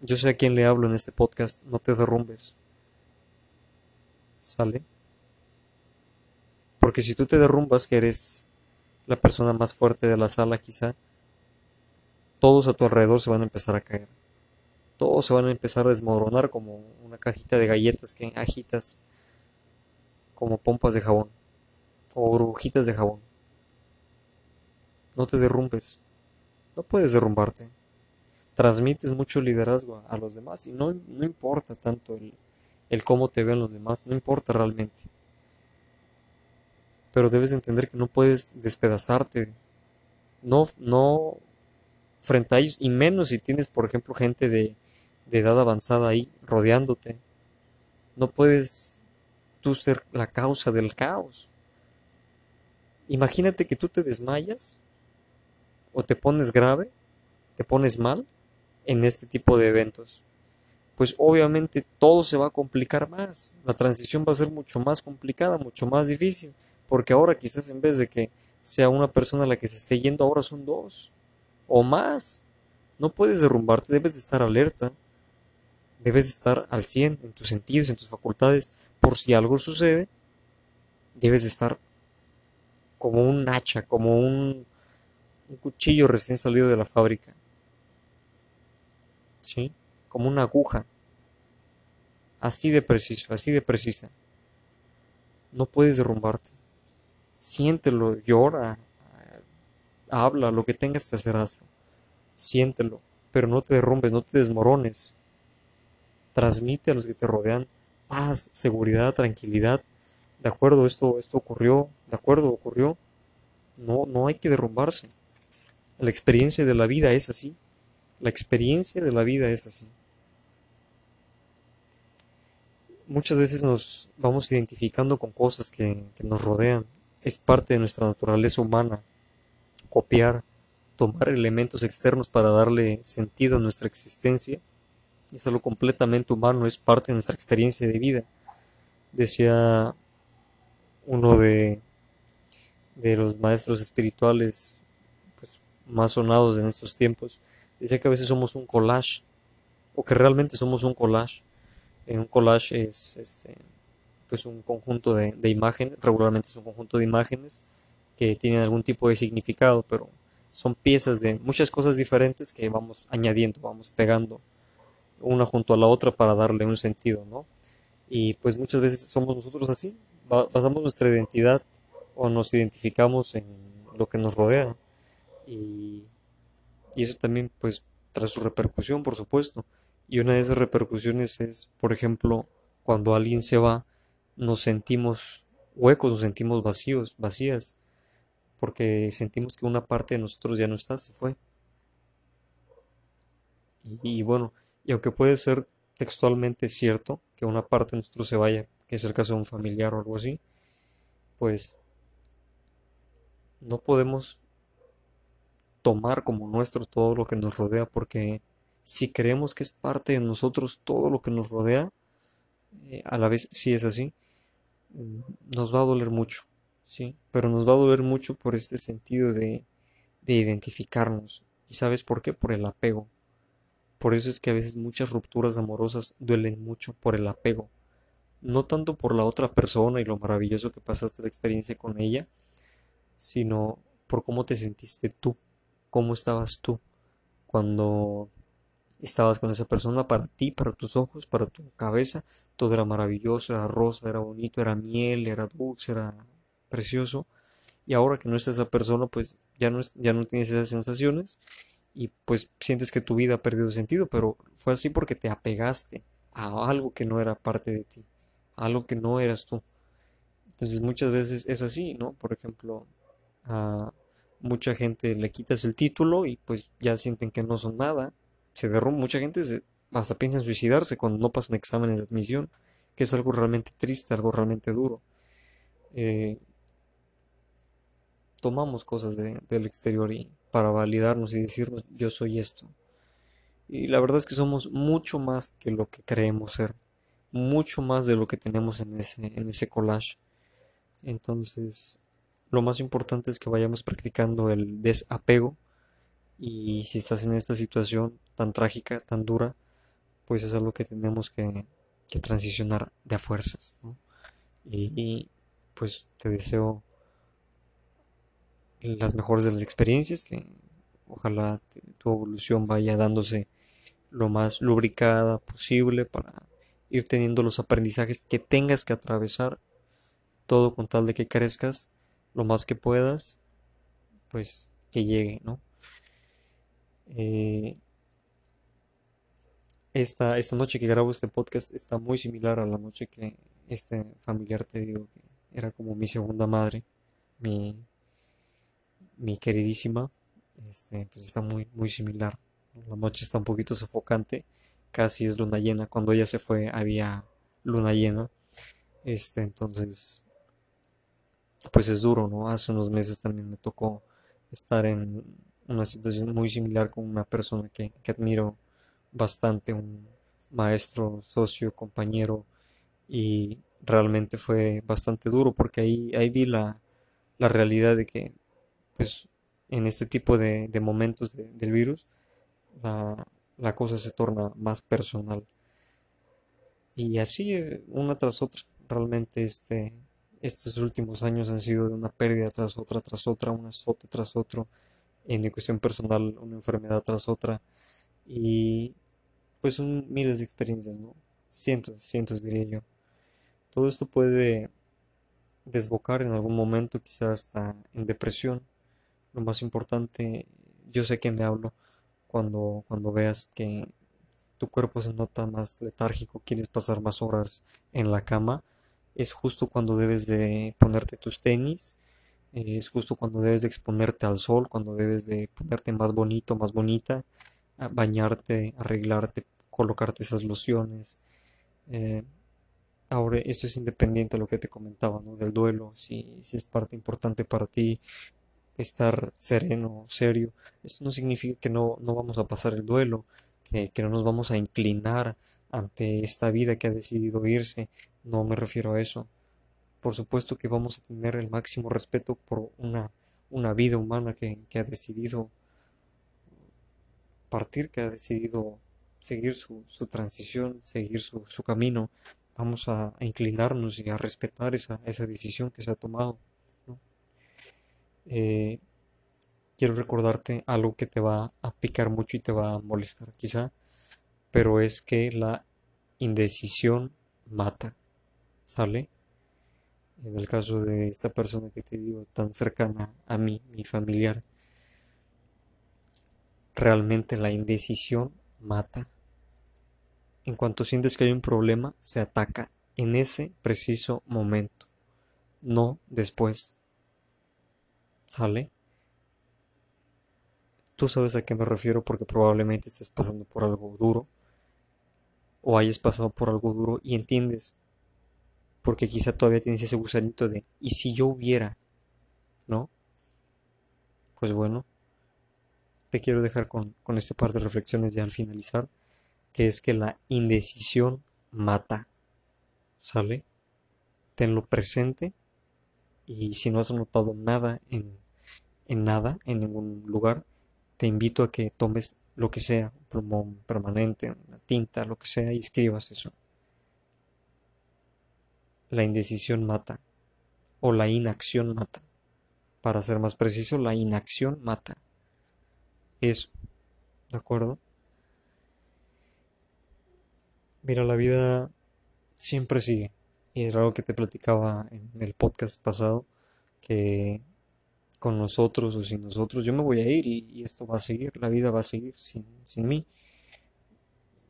[0.00, 2.54] Yo sé a quién le hablo en este podcast, no te derrumbes.
[4.40, 4.82] ¿Sale?
[6.78, 8.46] Porque si tú te derrumbas, que eres
[9.06, 10.94] la persona más fuerte de la sala quizá,
[12.38, 14.08] todos a tu alrededor se van a empezar a caer.
[15.00, 18.98] Todos se van a empezar a desmoronar como una cajita de galletas que agitas
[20.34, 21.30] como pompas de jabón
[22.14, 23.18] o burbujitas de jabón.
[25.16, 26.00] No te derrumbes.
[26.76, 27.70] No puedes derrumbarte.
[28.54, 32.34] Transmites mucho liderazgo a, los demás y no, no importa tanto el,
[32.90, 35.04] el, cómo te ven los demás, no importa realmente.
[37.14, 39.50] Pero debes entender que no puedes despedazarte.
[40.42, 41.38] No, no
[42.20, 44.76] frente a ellos, y menos si tienes, por ejemplo, gente de,
[45.30, 47.18] de edad avanzada ahí rodeándote.
[48.16, 48.96] No puedes
[49.60, 51.48] tú ser la causa del caos.
[53.08, 54.78] Imagínate que tú te desmayas
[55.92, 56.90] o te pones grave,
[57.56, 58.26] te pones mal
[58.86, 60.22] en este tipo de eventos.
[60.96, 63.52] Pues obviamente todo se va a complicar más.
[63.64, 66.54] La transición va a ser mucho más complicada, mucho más difícil.
[66.86, 68.30] Porque ahora quizás en vez de que
[68.62, 71.12] sea una persona la que se esté yendo, ahora son dos
[71.66, 72.40] o más.
[72.98, 74.92] No puedes derrumbarte, debes de estar alerta.
[76.02, 78.72] Debes de estar al 100 en tus sentidos, en tus facultades.
[79.00, 80.08] Por si algo sucede,
[81.14, 81.78] debes de estar
[82.98, 84.66] como un hacha, como un,
[85.62, 87.34] cuchillo recién salido de la fábrica.
[89.40, 89.72] ¿Sí?
[90.08, 90.84] Como una aguja.
[92.40, 94.10] Así de preciso, así de precisa.
[95.52, 96.50] No puedes derrumbarte.
[97.38, 98.78] Siéntelo, llora,
[100.10, 101.66] habla, lo que tengas que hacer, hazlo.
[102.36, 103.00] Siéntelo,
[103.32, 105.14] pero no te derrumbes, no te desmorones.
[106.40, 107.66] Transmite a los que te rodean
[108.08, 109.82] paz, seguridad, tranquilidad
[110.42, 112.96] de acuerdo, esto, esto ocurrió, de acuerdo, ocurrió.
[113.76, 115.08] No, no hay que derrumbarse.
[115.98, 117.56] La experiencia de la vida es así.
[118.20, 119.86] La experiencia de la vida es así.
[123.06, 126.86] Muchas veces nos vamos identificando con cosas que, que nos rodean.
[127.22, 129.02] Es parte de nuestra naturaleza humana
[129.90, 130.42] copiar,
[130.96, 134.58] tomar elementos externos para darle sentido a nuestra existencia.
[135.32, 138.24] Es algo completamente humano, es parte de nuestra experiencia de vida.
[139.12, 139.94] Decía
[141.06, 141.80] uno de,
[142.96, 144.78] de los maestros espirituales
[145.38, 147.40] pues, más sonados en estos tiempos,
[147.78, 149.22] decía que a veces somos un collage,
[149.94, 151.42] o que realmente somos un collage.
[152.06, 153.56] un collage es este,
[154.28, 157.62] pues un conjunto de, de imágenes, regularmente es un conjunto de imágenes
[158.16, 160.08] que tienen algún tipo de significado, pero
[160.52, 164.40] son piezas de muchas cosas diferentes que vamos añadiendo, vamos pegando
[165.20, 167.46] una junto a la otra para darle un sentido, ¿no?
[168.08, 169.96] Y pues muchas veces somos nosotros así,
[170.28, 171.62] basamos nuestra identidad
[172.14, 173.44] o nos identificamos en
[173.96, 174.76] lo que nos rodea.
[175.46, 176.04] Y,
[176.94, 179.64] y eso también pues trae su repercusión, por supuesto.
[180.08, 182.48] Y una de esas repercusiones es, por ejemplo,
[182.82, 183.86] cuando alguien se va,
[184.36, 185.44] nos sentimos
[185.76, 187.74] huecos, nos sentimos vacíos, vacías,
[188.58, 191.36] porque sentimos que una parte de nosotros ya no está, se fue.
[193.84, 194.52] Y, y bueno,
[194.84, 199.04] y aunque puede ser textualmente cierto que una parte de nosotros se vaya, que es
[199.04, 200.40] el caso de un familiar o algo así,
[201.38, 201.76] pues
[203.60, 204.40] no podemos
[205.82, 208.42] tomar como nuestro todo lo que nos rodea, porque
[208.82, 211.90] si creemos que es parte de nosotros todo lo que nos rodea,
[212.88, 214.12] eh, a la vez si es así,
[215.54, 216.42] nos va a doler mucho,
[216.84, 217.16] ¿sí?
[217.30, 219.64] Pero nos va a doler mucho por este sentido de,
[220.22, 221.44] de identificarnos.
[221.68, 222.32] ¿Y sabes por qué?
[222.32, 223.08] Por el apego.
[224.00, 227.70] Por eso es que a veces muchas rupturas amorosas duelen mucho por el apego
[228.40, 232.26] no tanto por la otra persona y lo maravilloso que pasaste la experiencia con ella,
[233.16, 235.36] sino por cómo te sentiste tú,
[235.90, 236.80] cómo estabas tú
[237.46, 238.30] cuando
[239.00, 242.24] estabas con esa persona para ti, para tus ojos, para tu cabeza,
[242.56, 246.16] todo era maravilloso, era rosa, era bonito, era miel, era dulce, era
[246.68, 247.26] precioso.
[247.86, 251.38] Y ahora que no está esa persona, pues ya no, ya no tienes esas sensaciones
[251.94, 256.04] y pues sientes que tu vida ha perdido sentido, pero fue así porque te apegaste
[256.32, 258.06] a algo que no era parte de ti
[258.60, 259.62] algo que no eras tú.
[260.52, 262.12] Entonces muchas veces es así, ¿no?
[262.12, 262.86] Por ejemplo,
[263.44, 263.92] a
[264.40, 268.12] mucha gente le quitas el título y pues ya sienten que no son nada.
[268.52, 269.62] Se derrumba, mucha gente
[269.92, 272.50] hasta piensa en suicidarse cuando no pasan exámenes de admisión,
[272.94, 275.02] que es algo realmente triste, algo realmente duro.
[275.94, 276.38] Eh,
[278.42, 282.68] tomamos cosas del exterior y para validarnos y decirnos yo soy esto.
[283.68, 286.74] Y la verdad es que somos mucho más que lo que creemos ser
[287.32, 290.16] mucho más de lo que tenemos en ese, en ese collage.
[291.02, 291.98] Entonces,
[292.50, 295.56] lo más importante es que vayamos practicando el desapego
[296.38, 299.54] y si estás en esta situación tan trágica, tan dura,
[300.24, 301.66] pues es algo que tenemos que,
[302.20, 303.76] transicionar de a fuerzas.
[304.64, 305.28] Y,
[305.74, 306.82] pues te deseo
[308.80, 310.44] las mejores de las experiencias, que
[311.06, 311.60] ojalá
[311.98, 313.48] tu evolución vaya dándose
[314.10, 316.48] lo más lubricada posible para
[316.88, 319.60] ir teniendo los aprendizajes que tengas que atravesar,
[320.46, 321.88] todo con tal de que crezcas
[322.34, 323.38] lo más que puedas,
[324.28, 325.60] pues que llegue, ¿no?
[327.06, 327.76] Eh,
[329.92, 333.36] esta, esta noche que grabo este podcast está muy similar a la noche que
[333.68, 335.20] este familiar te digo que
[335.58, 336.84] era como mi segunda madre,
[337.38, 337.76] mi,
[339.20, 340.10] mi queridísima,
[340.68, 342.36] este, pues está muy, muy similar.
[342.88, 344.44] La noche está un poquito sofocante
[344.90, 345.86] casi es luna llena.
[345.86, 347.24] Cuando ella se fue había
[347.64, 348.30] luna llena.
[349.04, 350.22] Este, entonces,
[351.72, 352.48] pues es duro, ¿no?
[352.48, 354.02] Hace unos meses también me tocó
[354.50, 355.24] estar en
[355.68, 358.58] una situación muy similar con una persona que, admiro
[359.12, 360.08] bastante, un
[360.50, 362.46] maestro, socio, compañero,
[363.08, 366.80] y realmente fue bastante duro porque ahí, ahí vi la,
[367.38, 368.34] la realidad de que,
[369.00, 369.30] pues,
[369.70, 372.04] en este tipo de, de momentos del virus,
[372.82, 373.26] la,
[373.56, 375.46] la cosa se torna más personal.
[376.94, 378.60] Y así eh, una tras otra.
[378.86, 379.94] Realmente este,
[380.42, 384.36] estos últimos años han sido de una pérdida tras otra, tras otra, un azote tras
[384.36, 384.68] otro.
[385.24, 387.62] En cuestión personal, una enfermedad tras otra.
[388.26, 388.94] Y
[389.62, 391.16] pues son miles de experiencias, ¿no?
[391.48, 392.80] Cientos, cientos diría yo.
[393.70, 394.68] Todo esto puede
[395.64, 398.62] desbocar en algún momento, quizás hasta en depresión.
[399.32, 400.46] Lo más importante,
[400.90, 401.72] yo sé quién le hablo
[402.26, 403.88] cuando, cuando veas que
[404.58, 408.62] tu cuerpo se nota más letárgico, quieres pasar más horas en la cama,
[409.14, 411.96] es justo cuando debes de ponerte tus tenis,
[412.52, 416.56] eh, es justo cuando debes de exponerte al sol, cuando debes de ponerte más bonito,
[416.56, 417.24] más bonita,
[417.92, 421.18] bañarte, arreglarte, colocarte esas lociones.
[421.88, 422.22] Eh,
[423.08, 425.36] ahora, esto es independiente de lo que te comentaba, ¿no?
[425.36, 427.98] Del duelo, si, si es parte importante para ti
[428.80, 430.52] estar sereno, serio.
[430.82, 433.26] Esto no significa que no, no vamos a pasar el duelo,
[433.64, 435.36] que, que no nos vamos a inclinar
[435.70, 437.88] ante esta vida que ha decidido irse.
[438.24, 439.28] No me refiero a eso.
[440.00, 443.10] Por supuesto que vamos a tener el máximo respeto por una,
[443.50, 445.50] una vida humana que, que ha decidido
[447.48, 448.78] partir, que ha decidido
[449.18, 452.10] seguir su, su transición, seguir su, su camino.
[452.56, 456.38] Vamos a, inclinarnos y a respetar esa, esa decisión que se ha tomado.
[458.32, 458.78] Eh,
[459.76, 463.72] quiero recordarte algo que te va a picar mucho y te va a molestar quizá,
[464.52, 465.66] pero es que la
[466.18, 467.12] indecisión
[467.50, 467.96] mata,
[468.64, 469.08] ¿sale?
[470.22, 474.44] En el caso de esta persona que te digo tan cercana a mí, mi familiar,
[476.76, 479.08] realmente la indecisión mata.
[480.44, 484.86] En cuanto sientes que hay un problema, se ataca en ese preciso momento,
[485.62, 486.76] no después.
[488.30, 488.70] ¿Sale?
[490.94, 494.28] Tú sabes a qué me refiero porque probablemente estés pasando por algo duro
[495.62, 497.72] o hayas pasado por algo duro y entiendes
[498.82, 501.76] porque quizá todavía tienes ese gusanito de ¿y si yo hubiera?
[502.68, 502.88] ¿No?
[504.38, 504.86] Pues bueno,
[506.10, 508.88] te quiero dejar con, con este par de reflexiones ya al finalizar,
[509.52, 512.06] que es que la indecisión mata.
[512.96, 513.42] ¿Sale?
[514.36, 515.34] Tenlo presente
[516.32, 518.16] y si no has anotado nada en,
[518.86, 520.46] en nada, en ningún lugar,
[520.96, 525.26] te invito a que tomes lo que sea, un plumón permanente, una tinta, lo que
[525.26, 526.32] sea, y escribas eso.
[528.90, 529.98] La indecisión mata,
[530.78, 531.98] o la inacción mata.
[532.80, 534.94] Para ser más preciso, la inacción mata.
[536.20, 536.48] Eso,
[537.30, 537.80] ¿de acuerdo?
[540.82, 541.72] Mira, la vida
[542.36, 543.10] siempre sigue.
[543.52, 546.26] Y es algo que te platicaba en el podcast pasado,
[546.80, 547.42] que
[548.18, 551.32] con nosotros o sin nosotros, yo me voy a ir y, esto va a seguir,
[551.40, 553.06] la vida va a seguir sin, sin mí.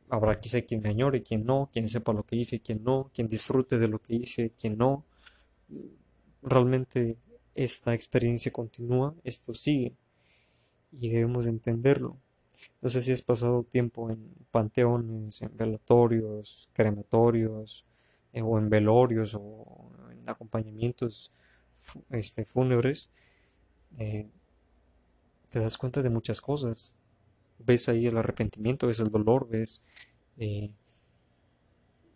[0.09, 3.27] Habrá quizá quien me añore, quien no, quien sepa lo que hice, quien no, quien
[3.27, 5.05] disfrute de lo que hice, quien no.
[6.43, 7.17] Realmente
[7.55, 9.95] esta experiencia continúa, esto sigue
[10.91, 12.17] y debemos entenderlo.
[12.81, 17.85] No sé si has pasado tiempo en panteones, en velatorios, crematorios,
[18.33, 21.31] eh, o en velorios o en acompañamientos
[22.09, 23.11] este, fúnebres
[23.97, 24.29] eh,
[25.49, 26.95] te das cuenta de muchas cosas.
[27.59, 29.83] Ves ahí el arrepentimiento, ves el dolor, ves,
[30.37, 30.71] eh,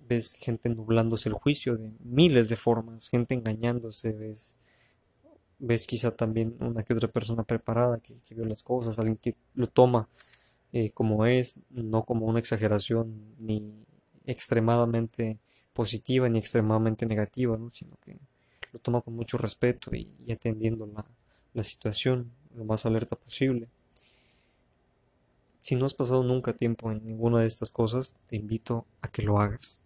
[0.07, 4.55] ves gente nublándose el juicio de miles de formas, gente engañándose, ves,
[5.59, 9.67] ves quizá también una que otra persona preparada que, vio las cosas, alguien que lo
[9.67, 10.07] toma
[10.93, 13.85] como es, no como una exageración ni
[14.25, 15.39] extremadamente
[15.73, 17.71] positiva ni extremadamente negativa, ¿no?
[17.71, 18.11] sino que
[18.71, 21.05] lo toma con mucho respeto y, atendiendo la,
[21.53, 23.69] la situación lo más alerta posible.
[25.61, 29.23] Si no has pasado nunca tiempo en ninguna de estas cosas, te invito a que
[29.23, 29.81] lo hagas,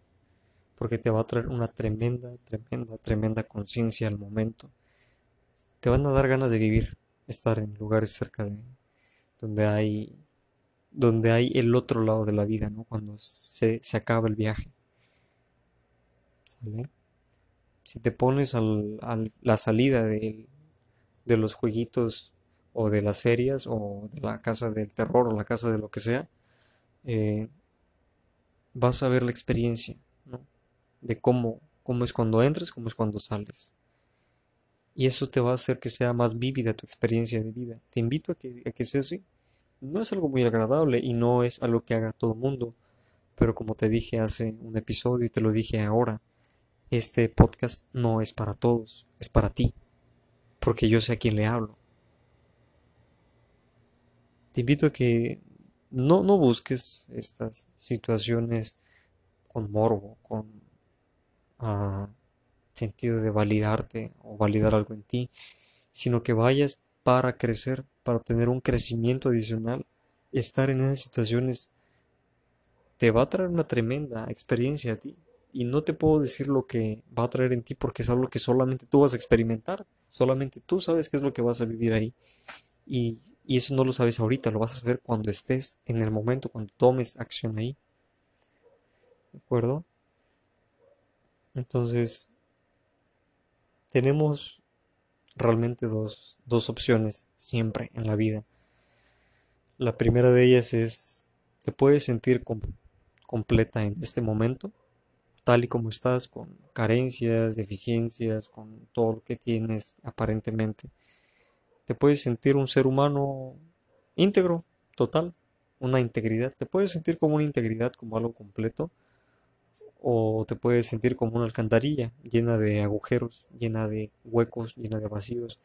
[0.75, 4.69] porque te va a traer una tremenda, tremenda, tremenda conciencia al momento.
[5.79, 8.57] Te van a dar ganas de vivir, estar en lugares cerca de
[9.39, 10.19] donde hay
[10.91, 12.83] donde hay el otro lado de la vida, ¿no?
[12.85, 14.67] Cuando se, se acaba el viaje.
[17.83, 18.61] Si te pones a
[19.41, 20.47] la salida de
[21.25, 22.33] los jueguitos
[22.73, 25.89] o de las ferias o de la casa del terror o la casa de lo
[25.89, 26.29] que sea,
[27.03, 27.47] eh,
[28.73, 30.45] vas a ver la experiencia ¿no?
[31.01, 33.73] de cómo, cómo es cuando entres, cómo es cuando sales.
[34.95, 37.75] Y eso te va a hacer que sea más vívida tu experiencia de vida.
[37.89, 39.23] Te invito a que, a que sea así.
[39.81, 42.75] No es algo muy agradable y no es algo que haga todo el mundo.
[43.35, 46.21] Pero como te dije hace un episodio y te lo dije ahora,
[46.89, 49.73] este podcast no es para todos, es para ti
[50.59, 51.77] porque yo sé a quién le hablo.
[54.51, 55.39] Te invito a que
[55.89, 58.77] no, no busques estas situaciones
[59.47, 60.61] con morbo, con
[61.59, 62.07] uh,
[62.73, 65.29] sentido de validarte o validar algo en ti,
[65.91, 69.85] sino que vayas para crecer, para obtener un crecimiento adicional.
[70.31, 71.69] Estar en esas situaciones
[72.97, 75.15] te va a traer una tremenda experiencia a ti.
[75.53, 78.27] Y no te puedo decir lo que va a traer en ti porque es algo
[78.27, 79.85] que solamente tú vas a experimentar.
[80.09, 82.15] Solamente tú sabes qué es lo que vas a vivir ahí.
[82.87, 86.49] Y, eso no lo sabes ahorita, lo vas a saber cuando estés en el momento,
[86.49, 87.77] cuando tomes acción ahí.
[89.33, 89.85] ¿De acuerdo?
[91.53, 92.27] Entonces,
[93.91, 94.63] tenemos
[95.39, 98.43] realmente dos, dos opciones siempre en la vida.
[99.77, 101.25] La primera de ellas es,
[101.63, 102.43] te puedes sentir
[103.25, 104.71] completa en este momento,
[105.43, 110.89] tal y como estás, con carencias, deficiencias, con todo lo que tienes aparentemente.
[111.85, 113.55] Te puedes sentir un ser humano
[114.15, 114.63] íntegro,
[114.95, 115.31] total,
[115.79, 116.53] una integridad.
[116.55, 118.91] Te puedes sentir como una integridad, como algo completo,
[120.01, 125.07] o te puedes sentir como una alcantarilla llena de agujeros, llena de huecos, llena de
[125.07, 125.57] vacíos.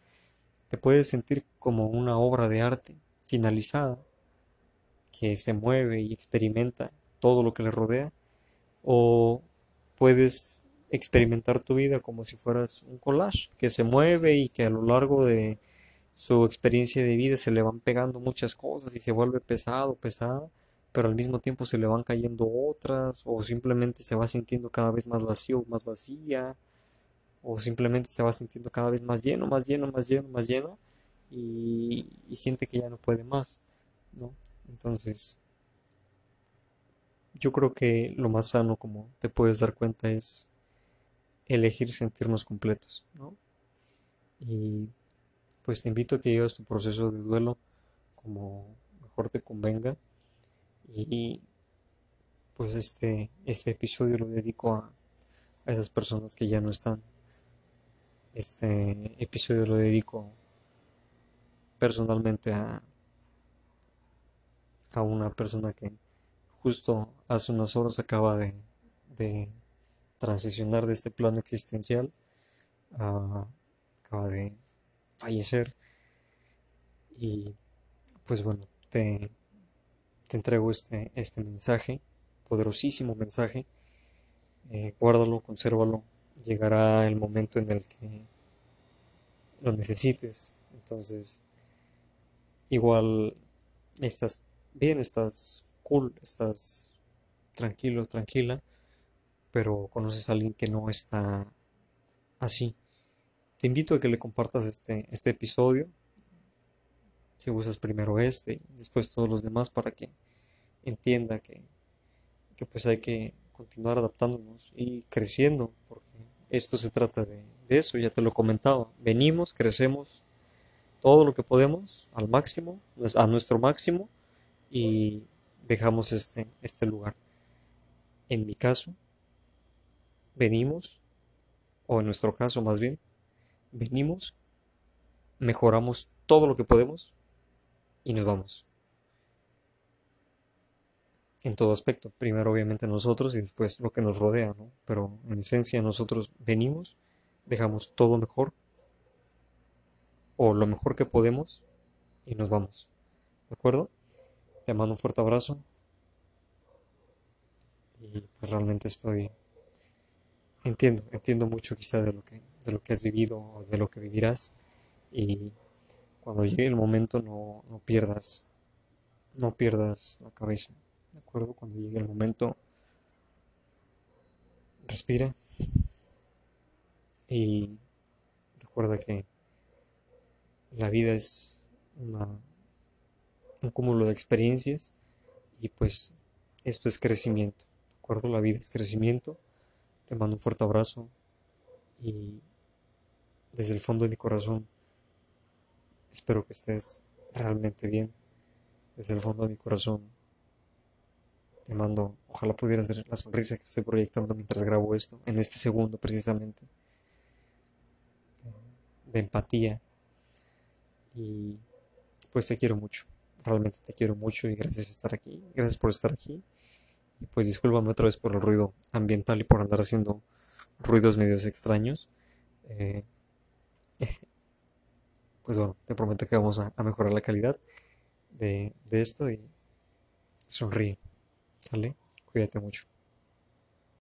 [0.69, 3.99] Te puedes sentir como una obra de arte finalizada
[5.19, 8.13] que se mueve y experimenta todo lo que le rodea,
[8.83, 9.43] o
[9.97, 14.71] puedes experimentar tu vida como si fueras un collage que se mueve y que a
[14.71, 15.59] lo largo de
[16.15, 20.51] su experiencia de vida se le van pegando muchas cosas y se vuelve pesado, pesado
[20.95, 24.93] pero al mismo tiempo se le van cayendo otras, o simplemente se va sintiendo cada
[24.93, 26.57] vez más vacío, más vacía,
[27.43, 30.79] o simplemente se va sintiendo cada vez más lleno, más lleno, más lleno, más lleno,
[31.33, 33.61] y, siente que ya no puede más,
[34.13, 34.37] ¿no?
[34.69, 35.37] Entonces,
[37.35, 40.49] yo creo que lo más sano, como te puedes dar cuenta, es
[41.47, 43.37] elegir sentirnos completos, ¿no?
[44.39, 44.89] Y
[45.63, 47.59] pues te invito a que lleves tu proceso de duelo
[48.15, 49.97] como mejor te convenga
[50.89, 51.43] y
[52.57, 54.93] pues este, este episodio lo dedico a,
[55.67, 57.03] a esas personas que ya no están.
[58.33, 60.33] Este episodio lo dedico
[61.79, 62.83] personalmente a,
[64.93, 65.93] a una persona que
[66.61, 68.55] justo hace unas horas acaba de,
[69.17, 69.51] de
[70.19, 72.13] transicionar de este plano existencial,
[72.95, 74.57] acaba de
[75.19, 75.75] fallecer
[77.17, 77.55] y
[78.25, 79.31] pues bueno, te,
[80.27, 82.01] te entrego este, este mensaje,
[82.49, 83.67] poderosísimo mensaje.
[84.71, 86.03] Eh, guárdalo, consérvalo.
[86.45, 88.27] Llegará el momento en el que
[89.61, 90.57] lo necesites.
[90.73, 91.41] Entonces,
[92.69, 93.37] igual
[94.01, 96.95] estás bien, estás cool, estás
[97.55, 98.63] tranquilo, tranquila,
[99.53, 101.47] pero conoces a alguien que no está
[102.41, 102.75] así.
[103.59, 105.89] Te invito a que le compartas este, este episodio
[107.45, 110.09] si usas primero este y después todos los demás para que
[110.83, 111.63] entienda que,
[112.73, 116.07] pues hay que continuar adaptándonos y creciendo, porque
[116.49, 120.25] esto se trata de, eso, ya te lo comentaba, venimos, crecemos
[121.03, 122.81] todo lo que podemos al máximo,
[123.15, 124.09] a nuestro máximo
[124.71, 125.25] y
[125.67, 127.15] dejamos este, este lugar.
[128.31, 128.95] En mi caso,
[130.35, 131.03] venimos,
[131.87, 132.99] o en nuestro caso más bien,
[133.71, 134.35] venimos,
[135.39, 137.13] mejoramos todo lo que podemos
[138.05, 138.67] y nos vamos.
[141.43, 142.11] En todo aspecto.
[142.17, 144.71] Primero obviamente nosotros y después lo que nos rodea, ¿no?
[144.85, 146.97] Pero en esencia nosotros venimos,
[147.45, 148.53] dejamos todo mejor
[150.37, 151.63] o lo mejor que podemos
[152.27, 152.89] y nos vamos.
[153.51, 153.91] ¿De acuerdo?
[154.65, 155.59] Te mando un fuerte abrazo.
[158.01, 159.31] Y pues realmente estoy
[160.63, 163.91] entiendo, entiendo mucho quizá de lo que de lo que has vivido o de lo
[163.91, 164.53] que vivirás
[165.13, 165.53] y
[166.25, 168.47] cuando llegue el momento no, no pierdas,
[169.35, 170.73] no pierdas la cabeza,
[171.13, 171.53] ¿de acuerdo?
[171.53, 172.57] Cuando llegue el momento,
[174.89, 175.35] respira
[177.29, 177.77] y
[178.59, 179.27] recuerda que
[180.71, 181.63] la vida es
[181.99, 182.27] una,
[183.61, 184.95] un cúmulo de experiencias
[185.61, 186.15] y pues
[186.65, 188.29] esto es crecimiento, ¿de acuerdo?
[188.31, 189.37] La vida es crecimiento.
[190.07, 191.09] Te mando un fuerte abrazo
[192.03, 192.41] y
[193.53, 194.67] desde el fondo de mi corazón
[196.15, 197.03] Espero que estés
[197.35, 198.13] realmente bien.
[198.97, 200.01] Desde el fondo de mi corazón
[201.65, 205.59] te mando, ojalá pudieras ver la sonrisa que estoy proyectando mientras grabo esto, en este
[205.59, 206.63] segundo precisamente,
[209.13, 209.81] de empatía.
[211.17, 211.57] Y
[212.33, 213.07] pues te quiero mucho,
[213.45, 216.45] realmente te quiero mucho y gracias por estar aquí, gracias por estar aquí.
[217.21, 220.23] Y pues discúlpame otra vez por el ruido ambiental y por andar haciendo
[220.79, 222.09] ruidos medios extraños.
[222.69, 223.05] Eh,
[225.45, 227.57] pues bueno, te prometo que vamos a, mejorar la calidad
[228.31, 229.41] de, de esto y
[230.49, 230.99] sonríe,
[231.61, 231.95] ¿sale?
[232.33, 232.94] Cuídate mucho.